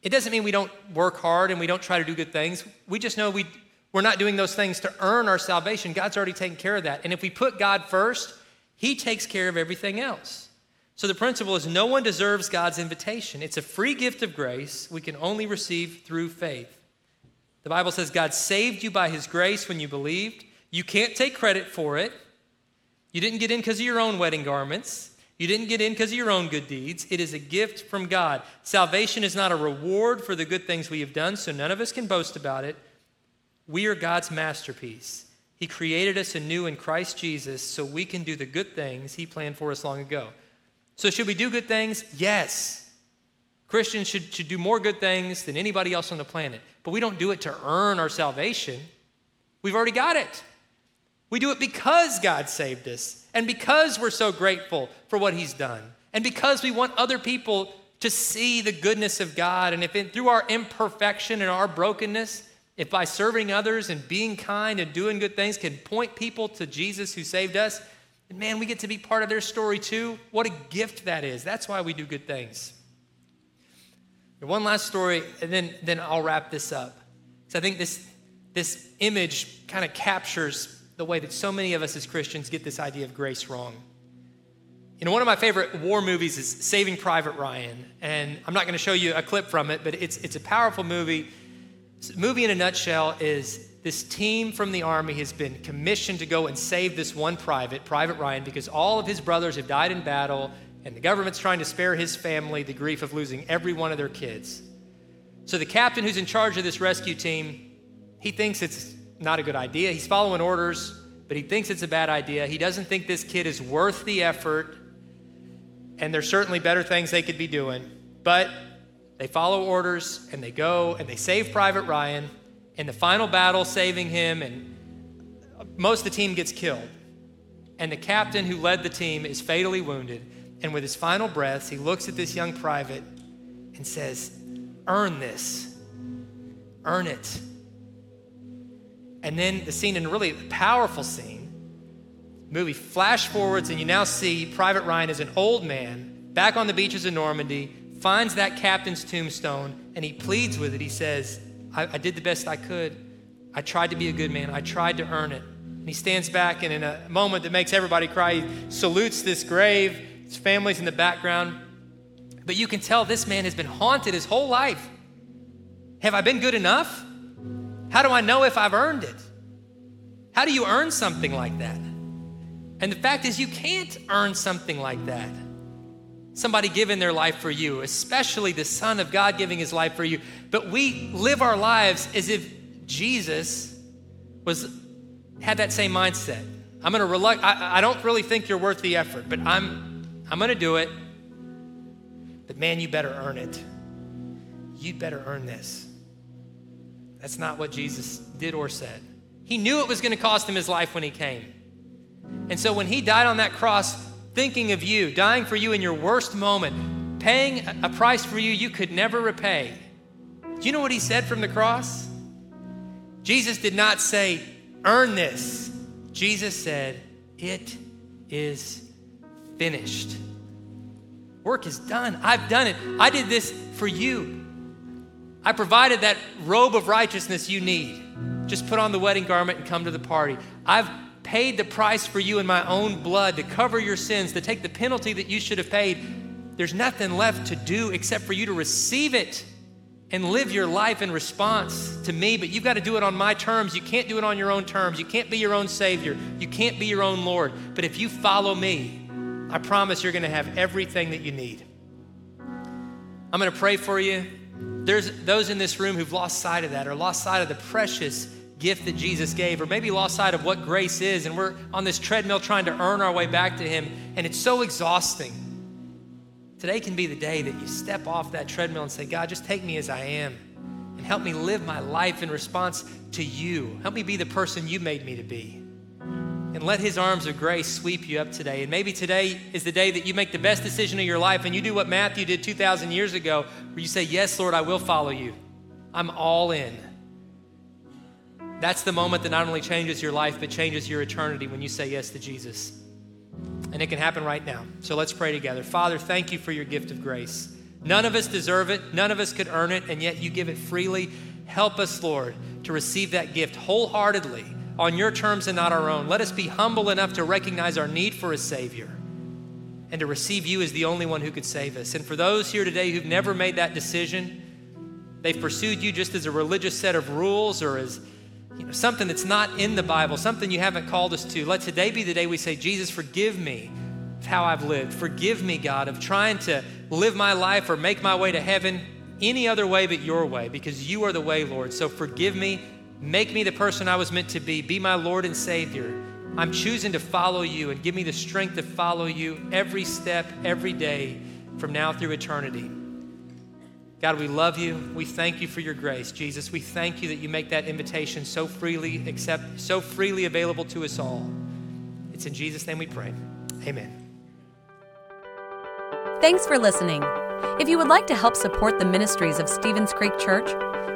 It 0.02 0.10
doesn't 0.10 0.32
mean 0.32 0.42
we 0.44 0.50
don't 0.50 0.70
work 0.92 1.18
hard 1.18 1.50
and 1.50 1.60
we 1.60 1.66
don't 1.66 1.82
try 1.82 1.98
to 1.98 2.04
do 2.04 2.14
good 2.14 2.32
things. 2.32 2.64
We 2.88 2.98
just 2.98 3.16
know 3.16 3.30
we, 3.30 3.46
we're 3.92 4.00
not 4.00 4.18
doing 4.18 4.36
those 4.36 4.54
things 4.54 4.80
to 4.80 4.92
earn 5.00 5.28
our 5.28 5.38
salvation. 5.38 5.92
God's 5.92 6.16
already 6.16 6.32
taken 6.32 6.56
care 6.56 6.76
of 6.76 6.84
that. 6.84 7.02
And 7.04 7.12
if 7.12 7.22
we 7.22 7.30
put 7.30 7.58
God 7.58 7.84
first, 7.84 8.34
he 8.76 8.96
takes 8.96 9.26
care 9.26 9.48
of 9.48 9.56
everything 9.56 10.00
else. 10.00 10.48
So 10.96 11.06
the 11.06 11.14
principle 11.14 11.56
is 11.56 11.66
no 11.66 11.86
one 11.86 12.02
deserves 12.02 12.48
God's 12.48 12.78
invitation. 12.78 13.42
It's 13.42 13.56
a 13.56 13.62
free 13.62 13.94
gift 13.94 14.22
of 14.22 14.34
grace 14.34 14.90
we 14.90 15.00
can 15.00 15.16
only 15.16 15.46
receive 15.46 16.02
through 16.04 16.30
faith. 16.30 16.78
The 17.62 17.70
Bible 17.70 17.92
says 17.92 18.10
God 18.10 18.34
saved 18.34 18.82
you 18.82 18.90
by 18.90 19.08
his 19.08 19.26
grace 19.26 19.68
when 19.68 19.78
you 19.78 19.88
believed. 19.88 20.44
You 20.70 20.84
can't 20.84 21.14
take 21.14 21.34
credit 21.34 21.68
for 21.68 21.96
it. 21.96 22.12
You 23.12 23.20
didn't 23.20 23.38
get 23.38 23.50
in 23.50 23.60
because 23.60 23.78
of 23.78 23.84
your 23.84 24.00
own 24.00 24.18
wedding 24.18 24.42
garments. 24.42 25.10
You 25.38 25.46
didn't 25.46 25.68
get 25.68 25.80
in 25.80 25.92
because 25.92 26.12
of 26.12 26.16
your 26.16 26.30
own 26.30 26.48
good 26.48 26.66
deeds. 26.66 27.06
It 27.10 27.20
is 27.20 27.34
a 27.34 27.38
gift 27.38 27.88
from 27.88 28.06
God. 28.06 28.42
Salvation 28.62 29.24
is 29.24 29.34
not 29.34 29.52
a 29.52 29.56
reward 29.56 30.22
for 30.22 30.34
the 30.34 30.44
good 30.44 30.66
things 30.66 30.88
we 30.88 31.00
have 31.00 31.12
done, 31.12 31.36
so 31.36 31.52
none 31.52 31.70
of 31.70 31.80
us 31.80 31.92
can 31.92 32.06
boast 32.06 32.36
about 32.36 32.64
it. 32.64 32.76
We 33.66 33.86
are 33.86 33.94
God's 33.94 34.30
masterpiece. 34.30 35.26
He 35.56 35.66
created 35.66 36.18
us 36.18 36.34
anew 36.34 36.66
in 36.66 36.76
Christ 36.76 37.18
Jesus 37.18 37.62
so 37.62 37.84
we 37.84 38.04
can 38.04 38.22
do 38.22 38.36
the 38.36 38.46
good 38.46 38.74
things 38.74 39.14
He 39.14 39.26
planned 39.26 39.56
for 39.56 39.70
us 39.70 39.84
long 39.84 40.00
ago. 40.00 40.28
So, 40.96 41.10
should 41.10 41.26
we 41.26 41.34
do 41.34 41.50
good 41.50 41.68
things? 41.68 42.04
Yes. 42.16 42.90
Christians 43.68 44.06
should, 44.06 44.34
should 44.34 44.48
do 44.48 44.58
more 44.58 44.78
good 44.78 45.00
things 45.00 45.44
than 45.44 45.56
anybody 45.56 45.92
else 45.92 46.12
on 46.12 46.18
the 46.18 46.24
planet. 46.24 46.60
But 46.82 46.90
we 46.90 47.00
don't 47.00 47.18
do 47.18 47.30
it 47.30 47.40
to 47.42 47.56
earn 47.64 47.98
our 47.98 48.10
salvation. 48.10 48.78
We've 49.62 49.74
already 49.74 49.92
got 49.92 50.16
it. 50.16 50.42
We 51.32 51.38
do 51.38 51.50
it 51.50 51.58
because 51.58 52.18
God 52.18 52.50
saved 52.50 52.86
us 52.86 53.26
and 53.32 53.46
because 53.46 53.98
we're 53.98 54.10
so 54.10 54.32
grateful 54.32 54.90
for 55.08 55.18
what 55.18 55.32
He's 55.32 55.54
done 55.54 55.80
and 56.12 56.22
because 56.22 56.62
we 56.62 56.70
want 56.70 56.92
other 56.98 57.18
people 57.18 57.72
to 58.00 58.10
see 58.10 58.60
the 58.60 58.70
goodness 58.70 59.18
of 59.18 59.34
God. 59.34 59.72
And 59.72 59.82
if 59.82 59.96
it, 59.96 60.12
through 60.12 60.28
our 60.28 60.44
imperfection 60.46 61.40
and 61.40 61.50
our 61.50 61.66
brokenness, 61.66 62.46
if 62.76 62.90
by 62.90 63.04
serving 63.04 63.50
others 63.50 63.88
and 63.88 64.06
being 64.08 64.36
kind 64.36 64.78
and 64.78 64.92
doing 64.92 65.18
good 65.18 65.34
things 65.34 65.56
can 65.56 65.78
point 65.78 66.14
people 66.16 66.50
to 66.50 66.66
Jesus 66.66 67.14
who 67.14 67.24
saved 67.24 67.56
us, 67.56 67.80
man, 68.30 68.58
we 68.58 68.66
get 68.66 68.80
to 68.80 68.88
be 68.88 68.98
part 68.98 69.22
of 69.22 69.30
their 69.30 69.40
story 69.40 69.78
too. 69.78 70.18
What 70.32 70.46
a 70.46 70.52
gift 70.68 71.06
that 71.06 71.24
is. 71.24 71.42
That's 71.42 71.66
why 71.66 71.80
we 71.80 71.94
do 71.94 72.04
good 72.04 72.26
things. 72.26 72.74
And 74.42 74.50
one 74.50 74.64
last 74.64 74.86
story, 74.86 75.22
and 75.40 75.50
then, 75.50 75.74
then 75.82 75.98
I'll 75.98 76.20
wrap 76.20 76.50
this 76.50 76.72
up. 76.72 76.98
Because 77.46 77.58
I 77.58 77.62
think 77.62 77.78
this, 77.78 78.06
this 78.52 78.86
image 78.98 79.66
kind 79.66 79.82
of 79.82 79.94
captures 79.94 80.78
the 80.96 81.04
way 81.04 81.18
that 81.18 81.32
so 81.32 81.50
many 81.50 81.74
of 81.74 81.82
us 81.82 81.96
as 81.96 82.06
Christians 82.06 82.50
get 82.50 82.64
this 82.64 82.78
idea 82.78 83.04
of 83.04 83.14
grace 83.14 83.48
wrong. 83.48 83.74
You 84.98 85.06
know, 85.06 85.12
one 85.12 85.22
of 85.22 85.26
my 85.26 85.36
favorite 85.36 85.74
war 85.80 86.00
movies 86.00 86.38
is 86.38 86.48
Saving 86.48 86.96
Private 86.96 87.32
Ryan. 87.32 87.90
And 88.00 88.38
I'm 88.46 88.54
not 88.54 88.64
going 88.64 88.74
to 88.74 88.78
show 88.78 88.92
you 88.92 89.14
a 89.14 89.22
clip 89.22 89.48
from 89.48 89.70
it, 89.70 89.80
but 89.82 89.94
it's, 89.94 90.18
it's 90.18 90.36
a 90.36 90.40
powerful 90.40 90.84
movie. 90.84 91.28
Movie 92.16 92.44
in 92.44 92.50
a 92.50 92.54
nutshell 92.54 93.16
is 93.18 93.68
this 93.82 94.04
team 94.04 94.52
from 94.52 94.70
the 94.70 94.82
Army 94.82 95.14
has 95.14 95.32
been 95.32 95.60
commissioned 95.62 96.20
to 96.20 96.26
go 96.26 96.46
and 96.46 96.56
save 96.56 96.94
this 96.94 97.16
one 97.16 97.36
private, 97.36 97.84
Private 97.84 98.14
Ryan, 98.14 98.44
because 98.44 98.68
all 98.68 99.00
of 99.00 99.06
his 99.06 99.20
brothers 99.20 99.56
have 99.56 99.66
died 99.66 99.90
in 99.90 100.02
battle, 100.02 100.52
and 100.84 100.94
the 100.94 101.00
government's 101.00 101.40
trying 101.40 101.58
to 101.58 101.64
spare 101.64 101.96
his 101.96 102.14
family 102.14 102.62
the 102.62 102.72
grief 102.72 103.02
of 103.02 103.12
losing 103.12 103.44
every 103.48 103.72
one 103.72 103.90
of 103.90 103.98
their 103.98 104.08
kids. 104.08 104.62
So 105.46 105.58
the 105.58 105.66
captain 105.66 106.04
who's 106.04 106.16
in 106.16 106.26
charge 106.26 106.56
of 106.56 106.62
this 106.62 106.80
rescue 106.80 107.16
team, 107.16 107.72
he 108.20 108.30
thinks 108.30 108.62
it's 108.62 108.94
not 109.22 109.38
a 109.38 109.42
good 109.42 109.56
idea. 109.56 109.92
He's 109.92 110.06
following 110.06 110.40
orders, 110.40 110.98
but 111.28 111.36
he 111.36 111.42
thinks 111.42 111.70
it's 111.70 111.82
a 111.82 111.88
bad 111.88 112.08
idea. 112.08 112.46
He 112.46 112.58
doesn't 112.58 112.86
think 112.86 113.06
this 113.06 113.24
kid 113.24 113.46
is 113.46 113.62
worth 113.62 114.04
the 114.04 114.22
effort, 114.22 114.76
and 115.98 116.12
there's 116.12 116.28
certainly 116.28 116.58
better 116.58 116.82
things 116.82 117.10
they 117.10 117.22
could 117.22 117.38
be 117.38 117.46
doing. 117.46 117.90
But 118.22 118.50
they 119.18 119.26
follow 119.26 119.64
orders 119.64 120.28
and 120.32 120.42
they 120.42 120.50
go 120.50 120.94
and 120.94 121.08
they 121.08 121.16
save 121.16 121.52
Private 121.52 121.82
Ryan. 121.82 122.28
In 122.76 122.86
the 122.86 122.92
final 122.92 123.28
battle, 123.28 123.64
saving 123.64 124.08
him, 124.08 124.42
and 124.42 124.76
most 125.76 126.00
of 126.00 126.04
the 126.04 126.10
team 126.10 126.34
gets 126.34 126.50
killed. 126.52 126.88
And 127.78 127.92
the 127.92 127.96
captain 127.96 128.44
who 128.44 128.56
led 128.56 128.82
the 128.82 128.88
team 128.88 129.26
is 129.26 129.40
fatally 129.40 129.80
wounded. 129.80 130.22
And 130.62 130.72
with 130.72 130.82
his 130.82 130.94
final 130.94 131.28
breaths, 131.28 131.68
he 131.68 131.76
looks 131.76 132.08
at 132.08 132.16
this 132.16 132.34
young 132.34 132.52
private 132.52 133.02
and 133.74 133.86
says, 133.86 134.32
Earn 134.86 135.20
this. 135.20 135.76
Earn 136.84 137.06
it. 137.06 137.40
And 139.22 139.38
then 139.38 139.64
the 139.64 139.72
scene, 139.72 139.96
and 139.96 140.08
really 140.08 140.32
powerful 140.32 141.04
scene, 141.04 141.52
movie 142.50 142.72
flash 142.72 143.28
forwards, 143.28 143.70
and 143.70 143.78
you 143.78 143.86
now 143.86 144.04
see 144.04 144.46
Private 144.46 144.82
Ryan 144.82 145.10
as 145.10 145.20
an 145.20 145.30
old 145.36 145.64
man 145.64 146.30
back 146.32 146.56
on 146.56 146.66
the 146.66 146.74
beaches 146.74 147.04
of 147.04 147.12
Normandy, 147.14 147.72
finds 148.00 148.34
that 148.34 148.56
captain's 148.56 149.04
tombstone, 149.04 149.92
and 149.94 150.04
he 150.04 150.12
pleads 150.12 150.58
with 150.58 150.74
it. 150.74 150.80
He 150.80 150.88
says, 150.88 151.40
I, 151.74 151.84
I 151.84 151.98
did 151.98 152.14
the 152.16 152.20
best 152.20 152.48
I 152.48 152.56
could. 152.56 152.96
I 153.54 153.62
tried 153.62 153.90
to 153.90 153.96
be 153.96 154.08
a 154.08 154.12
good 154.12 154.30
man. 154.30 154.50
I 154.50 154.60
tried 154.60 154.96
to 154.96 155.04
earn 155.04 155.32
it. 155.32 155.42
And 155.42 155.86
he 155.86 155.94
stands 155.94 156.28
back, 156.28 156.62
and 156.62 156.72
in 156.72 156.82
a 156.82 157.06
moment 157.08 157.44
that 157.44 157.52
makes 157.52 157.72
everybody 157.72 158.08
cry, 158.08 158.34
he 158.34 158.70
salutes 158.70 159.22
this 159.22 159.44
grave. 159.44 159.92
His 160.24 160.36
family's 160.36 160.78
in 160.78 160.84
the 160.84 160.92
background. 160.92 161.56
But 162.44 162.56
you 162.56 162.66
can 162.66 162.80
tell 162.80 163.04
this 163.04 163.26
man 163.26 163.44
has 163.44 163.54
been 163.54 163.66
haunted 163.66 164.14
his 164.14 164.24
whole 164.24 164.48
life. 164.48 164.88
Have 166.00 166.14
I 166.14 166.22
been 166.22 166.40
good 166.40 166.54
enough? 166.54 167.04
How 167.92 168.02
do 168.02 168.08
I 168.08 168.22
know 168.22 168.44
if 168.44 168.56
I've 168.56 168.72
earned 168.72 169.04
it? 169.04 169.14
How 170.34 170.46
do 170.46 170.52
you 170.52 170.64
earn 170.64 170.90
something 170.90 171.30
like 171.30 171.58
that? 171.58 171.76
And 171.76 172.90
the 172.90 172.96
fact 172.96 173.26
is, 173.26 173.38
you 173.38 173.46
can't 173.46 173.96
earn 174.08 174.34
something 174.34 174.80
like 174.80 175.04
that. 175.06 175.28
Somebody 176.32 176.70
giving 176.70 176.98
their 176.98 177.12
life 177.12 177.36
for 177.36 177.50
you, 177.50 177.82
especially 177.82 178.52
the 178.52 178.64
Son 178.64 178.98
of 178.98 179.12
God 179.12 179.36
giving 179.36 179.58
his 179.58 179.74
life 179.74 179.92
for 179.92 180.04
you. 180.04 180.20
But 180.50 180.70
we 180.70 181.10
live 181.12 181.42
our 181.42 181.54
lives 181.56 182.08
as 182.14 182.30
if 182.30 182.50
Jesus 182.86 183.78
was 184.42 184.74
had 185.42 185.58
that 185.58 185.70
same 185.70 185.92
mindset. 185.92 186.42
I'm 186.82 186.92
gonna 186.92 187.04
reluct 187.04 187.44
I, 187.44 187.76
I 187.76 187.80
don't 187.82 188.02
really 188.02 188.22
think 188.22 188.48
you're 188.48 188.56
worth 188.56 188.80
the 188.80 188.96
effort, 188.96 189.28
but 189.28 189.40
I'm 189.40 190.24
I'm 190.30 190.38
gonna 190.38 190.54
do 190.54 190.76
it. 190.76 190.88
But 192.46 192.56
man, 192.56 192.80
you 192.80 192.88
better 192.88 193.10
earn 193.10 193.36
it. 193.36 193.62
You 194.78 194.94
better 194.94 195.22
earn 195.26 195.44
this. 195.44 195.86
That's 197.22 197.38
not 197.38 197.56
what 197.56 197.70
Jesus 197.70 198.18
did 198.18 198.52
or 198.52 198.68
said. 198.68 199.00
He 199.44 199.56
knew 199.56 199.80
it 199.80 199.88
was 199.88 200.00
going 200.00 200.10
to 200.10 200.18
cost 200.18 200.48
him 200.48 200.56
his 200.56 200.68
life 200.68 200.92
when 200.92 201.04
he 201.04 201.10
came. 201.10 201.54
And 202.50 202.58
so 202.58 202.72
when 202.72 202.88
he 202.88 203.00
died 203.00 203.28
on 203.28 203.36
that 203.36 203.52
cross, 203.52 203.94
thinking 204.34 204.72
of 204.72 204.82
you, 204.82 205.14
dying 205.14 205.44
for 205.44 205.54
you 205.54 205.72
in 205.72 205.80
your 205.80 205.94
worst 205.94 206.34
moment, 206.34 207.20
paying 207.20 207.64
a 207.84 207.88
price 207.88 208.24
for 208.24 208.40
you 208.40 208.50
you 208.50 208.70
could 208.70 208.90
never 208.90 209.20
repay, 209.20 209.72
do 210.58 210.66
you 210.66 210.72
know 210.72 210.80
what 210.80 210.90
he 210.90 210.98
said 210.98 211.24
from 211.24 211.40
the 211.40 211.48
cross? 211.48 212.08
Jesus 213.22 213.58
did 213.58 213.74
not 213.74 214.00
say, 214.00 214.40
earn 214.84 215.14
this. 215.14 215.70
Jesus 216.10 216.60
said, 216.60 217.00
it 217.38 217.76
is 218.30 218.82
finished. 219.58 220.16
Work 221.44 221.66
is 221.66 221.78
done. 221.78 222.18
I've 222.22 222.48
done 222.48 222.66
it. 222.66 222.76
I 222.98 223.10
did 223.10 223.28
this 223.28 223.52
for 223.74 223.86
you. 223.86 224.41
I 225.44 225.52
provided 225.52 226.02
that 226.02 226.16
robe 226.44 226.76
of 226.76 226.88
righteousness 226.88 227.48
you 227.48 227.60
need. 227.60 228.02
Just 228.46 228.68
put 228.68 228.78
on 228.78 228.92
the 228.92 228.98
wedding 228.98 229.24
garment 229.24 229.58
and 229.58 229.66
come 229.66 229.84
to 229.84 229.90
the 229.90 229.98
party. 229.98 230.36
I've 230.66 230.88
paid 231.22 231.56
the 231.56 231.64
price 231.64 232.06
for 232.06 232.20
you 232.20 232.38
in 232.38 232.46
my 232.46 232.66
own 232.66 233.02
blood 233.02 233.36
to 233.36 233.42
cover 233.42 233.78
your 233.78 233.96
sins, 233.96 234.32
to 234.32 234.40
take 234.40 234.62
the 234.62 234.68
penalty 234.68 235.12
that 235.12 235.28
you 235.28 235.40
should 235.40 235.58
have 235.58 235.70
paid. 235.70 235.98
There's 236.56 236.74
nothing 236.74 237.16
left 237.16 237.46
to 237.48 237.56
do 237.56 237.90
except 237.90 238.24
for 238.24 238.32
you 238.32 238.46
to 238.46 238.52
receive 238.52 239.14
it 239.14 239.44
and 240.10 240.26
live 240.26 240.52
your 240.52 240.66
life 240.66 241.00
in 241.00 241.10
response 241.10 241.96
to 242.02 242.12
me, 242.12 242.36
but 242.36 242.50
you've 242.50 242.64
got 242.64 242.74
to 242.74 242.82
do 242.82 242.96
it 242.96 243.02
on 243.02 243.14
my 243.14 243.32
terms. 243.32 243.74
You 243.74 243.80
can't 243.80 244.08
do 244.08 244.18
it 244.18 244.24
on 244.24 244.36
your 244.36 244.50
own 244.50 244.64
terms. 244.64 244.98
You 244.98 245.06
can't 245.06 245.30
be 245.30 245.38
your 245.38 245.54
own 245.54 245.68
Savior. 245.68 246.16
You 246.38 246.48
can't 246.48 246.78
be 246.78 246.86
your 246.86 247.02
own 247.02 247.24
Lord. 247.24 247.52
But 247.74 247.84
if 247.84 247.98
you 247.98 248.10
follow 248.10 248.54
me, 248.54 249.08
I 249.50 249.58
promise 249.58 250.02
you're 250.02 250.12
going 250.12 250.22
to 250.22 250.28
have 250.28 250.58
everything 250.58 251.10
that 251.10 251.22
you 251.22 251.32
need. 251.32 251.64
I'm 252.38 253.40
going 253.40 253.50
to 253.50 253.58
pray 253.58 253.78
for 253.78 253.98
you. 253.98 254.26
There's 254.84 255.10
those 255.24 255.50
in 255.50 255.58
this 255.58 255.78
room 255.78 255.96
who've 255.96 256.12
lost 256.12 256.40
sight 256.40 256.64
of 256.64 256.72
that 256.72 256.88
or 256.88 256.94
lost 256.94 257.22
sight 257.22 257.42
of 257.42 257.48
the 257.48 257.54
precious 257.54 258.26
gift 258.58 258.84
that 258.84 258.96
Jesus 258.96 259.34
gave, 259.34 259.60
or 259.60 259.66
maybe 259.66 259.90
lost 259.90 260.16
sight 260.16 260.34
of 260.34 260.44
what 260.44 260.64
grace 260.64 261.00
is, 261.00 261.26
and 261.26 261.36
we're 261.36 261.54
on 261.74 261.84
this 261.84 261.98
treadmill 261.98 262.38
trying 262.38 262.64
to 262.66 262.72
earn 262.80 263.00
our 263.00 263.12
way 263.12 263.26
back 263.26 263.56
to 263.56 263.68
Him, 263.68 263.90
and 264.14 264.24
it's 264.24 264.38
so 264.38 264.62
exhausting 264.62 265.32
Today 266.62 266.78
can 266.78 266.94
be 266.94 267.08
the 267.08 267.16
day 267.16 267.42
that 267.42 267.60
you 267.60 267.66
step 267.66 268.06
off 268.06 268.30
that 268.30 268.46
treadmill 268.46 268.84
and 268.84 268.92
say, 268.92 269.04
God, 269.04 269.28
just 269.28 269.44
take 269.44 269.64
me 269.64 269.78
as 269.78 269.90
I 269.90 269.98
am 270.04 270.38
and 270.96 271.04
help 271.04 271.20
me 271.20 271.32
live 271.32 271.66
my 271.66 271.80
life 271.80 272.22
in 272.22 272.30
response 272.30 272.84
to 273.10 273.24
you. 273.24 273.80
Help 273.82 273.94
me 273.94 274.04
be 274.04 274.16
the 274.16 274.26
person 274.26 274.68
you 274.68 274.78
made 274.78 275.04
me 275.04 275.16
to 275.16 275.24
be. 275.24 275.61
And 276.54 276.62
let 276.62 276.80
his 276.80 276.98
arms 276.98 277.26
of 277.26 277.38
grace 277.38 277.66
sweep 277.66 278.06
you 278.08 278.20
up 278.20 278.30
today. 278.30 278.62
And 278.62 278.70
maybe 278.70 278.92
today 278.92 279.40
is 279.52 279.64
the 279.64 279.72
day 279.72 279.90
that 279.92 280.06
you 280.06 280.12
make 280.12 280.32
the 280.32 280.38
best 280.38 280.62
decision 280.62 280.98
of 280.98 281.06
your 281.06 281.18
life 281.18 281.44
and 281.44 281.54
you 281.54 281.62
do 281.62 281.72
what 281.72 281.88
Matthew 281.88 282.26
did 282.26 282.42
2,000 282.42 282.92
years 282.92 283.14
ago, 283.14 283.46
where 283.70 283.80
you 283.80 283.88
say, 283.88 284.02
Yes, 284.02 284.38
Lord, 284.38 284.52
I 284.52 284.60
will 284.60 284.78
follow 284.78 285.10
you. 285.10 285.32
I'm 285.94 286.10
all 286.10 286.50
in. 286.52 286.76
That's 288.60 288.82
the 288.82 288.92
moment 288.92 289.24
that 289.24 289.30
not 289.30 289.48
only 289.48 289.60
changes 289.60 290.00
your 290.00 290.12
life, 290.12 290.38
but 290.38 290.50
changes 290.50 290.88
your 290.88 291.02
eternity 291.02 291.46
when 291.46 291.60
you 291.60 291.68
say 291.68 291.88
yes 291.88 292.10
to 292.10 292.18
Jesus. 292.18 292.78
And 293.72 293.82
it 293.82 293.88
can 293.88 293.98
happen 293.98 294.22
right 294.22 294.44
now. 294.44 294.64
So 294.80 294.94
let's 294.94 295.12
pray 295.12 295.32
together. 295.32 295.62
Father, 295.62 295.98
thank 295.98 296.30
you 296.30 296.38
for 296.38 296.52
your 296.52 296.64
gift 296.64 296.90
of 296.90 297.02
grace. 297.02 297.52
None 297.82 298.04
of 298.04 298.14
us 298.14 298.28
deserve 298.28 298.70
it, 298.70 298.94
none 298.94 299.10
of 299.10 299.18
us 299.18 299.32
could 299.32 299.48
earn 299.48 299.72
it, 299.72 299.84
and 299.88 300.00
yet 300.00 300.18
you 300.18 300.30
give 300.30 300.48
it 300.48 300.56
freely. 300.56 301.10
Help 301.46 301.78
us, 301.78 302.02
Lord, 302.02 302.34
to 302.62 302.72
receive 302.72 303.10
that 303.10 303.34
gift 303.34 303.56
wholeheartedly 303.56 304.44
on 304.82 304.98
your 304.98 305.12
terms 305.12 305.46
and 305.46 305.54
not 305.54 305.70
our 305.70 305.88
own. 305.88 306.08
Let 306.08 306.20
us 306.20 306.32
be 306.32 306.48
humble 306.48 306.90
enough 306.90 307.12
to 307.12 307.22
recognize 307.22 307.78
our 307.78 307.86
need 307.86 308.14
for 308.14 308.32
a 308.32 308.36
Savior 308.36 308.90
and 309.92 310.00
to 310.00 310.06
receive 310.06 310.44
you 310.44 310.60
as 310.60 310.72
the 310.72 310.86
only 310.86 311.06
one 311.06 311.20
who 311.20 311.30
could 311.30 311.44
save 311.44 311.76
us. 311.76 311.94
And 311.94 312.04
for 312.04 312.16
those 312.16 312.50
here 312.50 312.64
today 312.64 312.90
who've 312.90 313.04
never 313.04 313.32
made 313.32 313.54
that 313.56 313.74
decision, 313.74 314.42
they've 315.20 315.40
pursued 315.40 315.80
you 315.80 315.92
just 315.92 316.16
as 316.16 316.26
a 316.26 316.32
religious 316.32 316.76
set 316.76 316.96
of 316.96 317.10
rules 317.10 317.62
or 317.62 317.78
as 317.78 318.00
you 318.58 318.66
know, 318.66 318.72
something 318.72 319.06
that's 319.06 319.24
not 319.24 319.56
in 319.60 319.76
the 319.76 319.84
Bible, 319.84 320.16
something 320.16 320.50
you 320.50 320.58
haven't 320.58 320.88
called 320.88 321.12
us 321.12 321.22
to. 321.26 321.46
Let 321.46 321.60
today 321.60 321.92
be 321.92 322.02
the 322.02 322.12
day 322.12 322.26
we 322.26 322.36
say, 322.36 322.56
Jesus, 322.56 322.90
forgive 322.90 323.38
me 323.38 323.70
of 324.18 324.26
how 324.26 324.42
I've 324.42 324.64
lived. 324.64 324.92
Forgive 324.92 325.44
me, 325.44 325.58
God, 325.58 325.86
of 325.86 326.00
trying 326.00 326.38
to 326.40 326.64
live 326.90 327.14
my 327.14 327.34
life 327.34 327.70
or 327.70 327.76
make 327.76 328.02
my 328.02 328.16
way 328.16 328.32
to 328.32 328.40
heaven 328.40 328.80
any 329.20 329.46
other 329.46 329.64
way 329.64 329.86
but 329.86 330.00
your 330.00 330.26
way, 330.26 330.48
because 330.48 330.90
you 330.90 331.04
are 331.04 331.12
the 331.12 331.20
way, 331.20 331.44
Lord. 331.44 331.72
So 331.72 331.88
forgive 331.88 332.34
me 332.34 332.60
Make 333.02 333.34
me 333.34 333.42
the 333.42 333.52
person 333.52 333.88
I 333.88 333.96
was 333.96 334.12
meant 334.12 334.28
to 334.30 334.40
be. 334.40 334.62
Be 334.62 334.78
my 334.78 334.94
Lord 334.94 335.24
and 335.24 335.36
Savior. 335.36 335.92
I'm 336.38 336.52
choosing 336.52 336.92
to 336.92 337.00
follow 337.00 337.42
you 337.42 337.70
and 337.70 337.82
give 337.82 337.94
me 337.94 338.04
the 338.04 338.12
strength 338.12 338.54
to 338.54 338.62
follow 338.62 339.06
you 339.06 339.38
every 339.50 339.84
step, 339.84 340.24
every 340.44 340.72
day 340.72 341.20
from 341.58 341.72
now 341.72 341.92
through 341.92 342.12
eternity. 342.12 342.70
God, 344.00 344.18
we 344.18 344.28
love 344.28 344.56
you. 344.56 344.76
We 344.94 345.04
thank 345.04 345.40
you 345.40 345.48
for 345.48 345.60
your 345.60 345.74
grace. 345.74 346.10
Jesus, 346.12 346.50
we 346.50 346.60
thank 346.60 347.02
you 347.02 347.08
that 347.08 347.16
you 347.16 347.28
make 347.28 347.50
that 347.50 347.66
invitation 347.66 348.24
so 348.24 348.46
freely 348.46 349.06
accept 349.08 349.60
so 349.60 349.80
freely 349.80 350.24
available 350.24 350.64
to 350.66 350.84
us 350.84 350.98
all. 350.98 351.28
It's 352.14 352.26
in 352.26 352.34
Jesus' 352.34 352.66
name 352.66 352.78
we 352.78 352.86
pray. 352.86 353.12
Amen. 353.66 353.98
Thanks 356.20 356.46
for 356.46 356.56
listening. 356.56 357.02
If 357.60 357.68
you 357.68 357.78
would 357.78 357.88
like 357.88 358.06
to 358.06 358.14
help 358.14 358.36
support 358.36 358.78
the 358.78 358.84
ministries 358.84 359.38
of 359.38 359.48
Stevens 359.48 359.92
Creek 359.92 360.16
Church, 360.18 360.50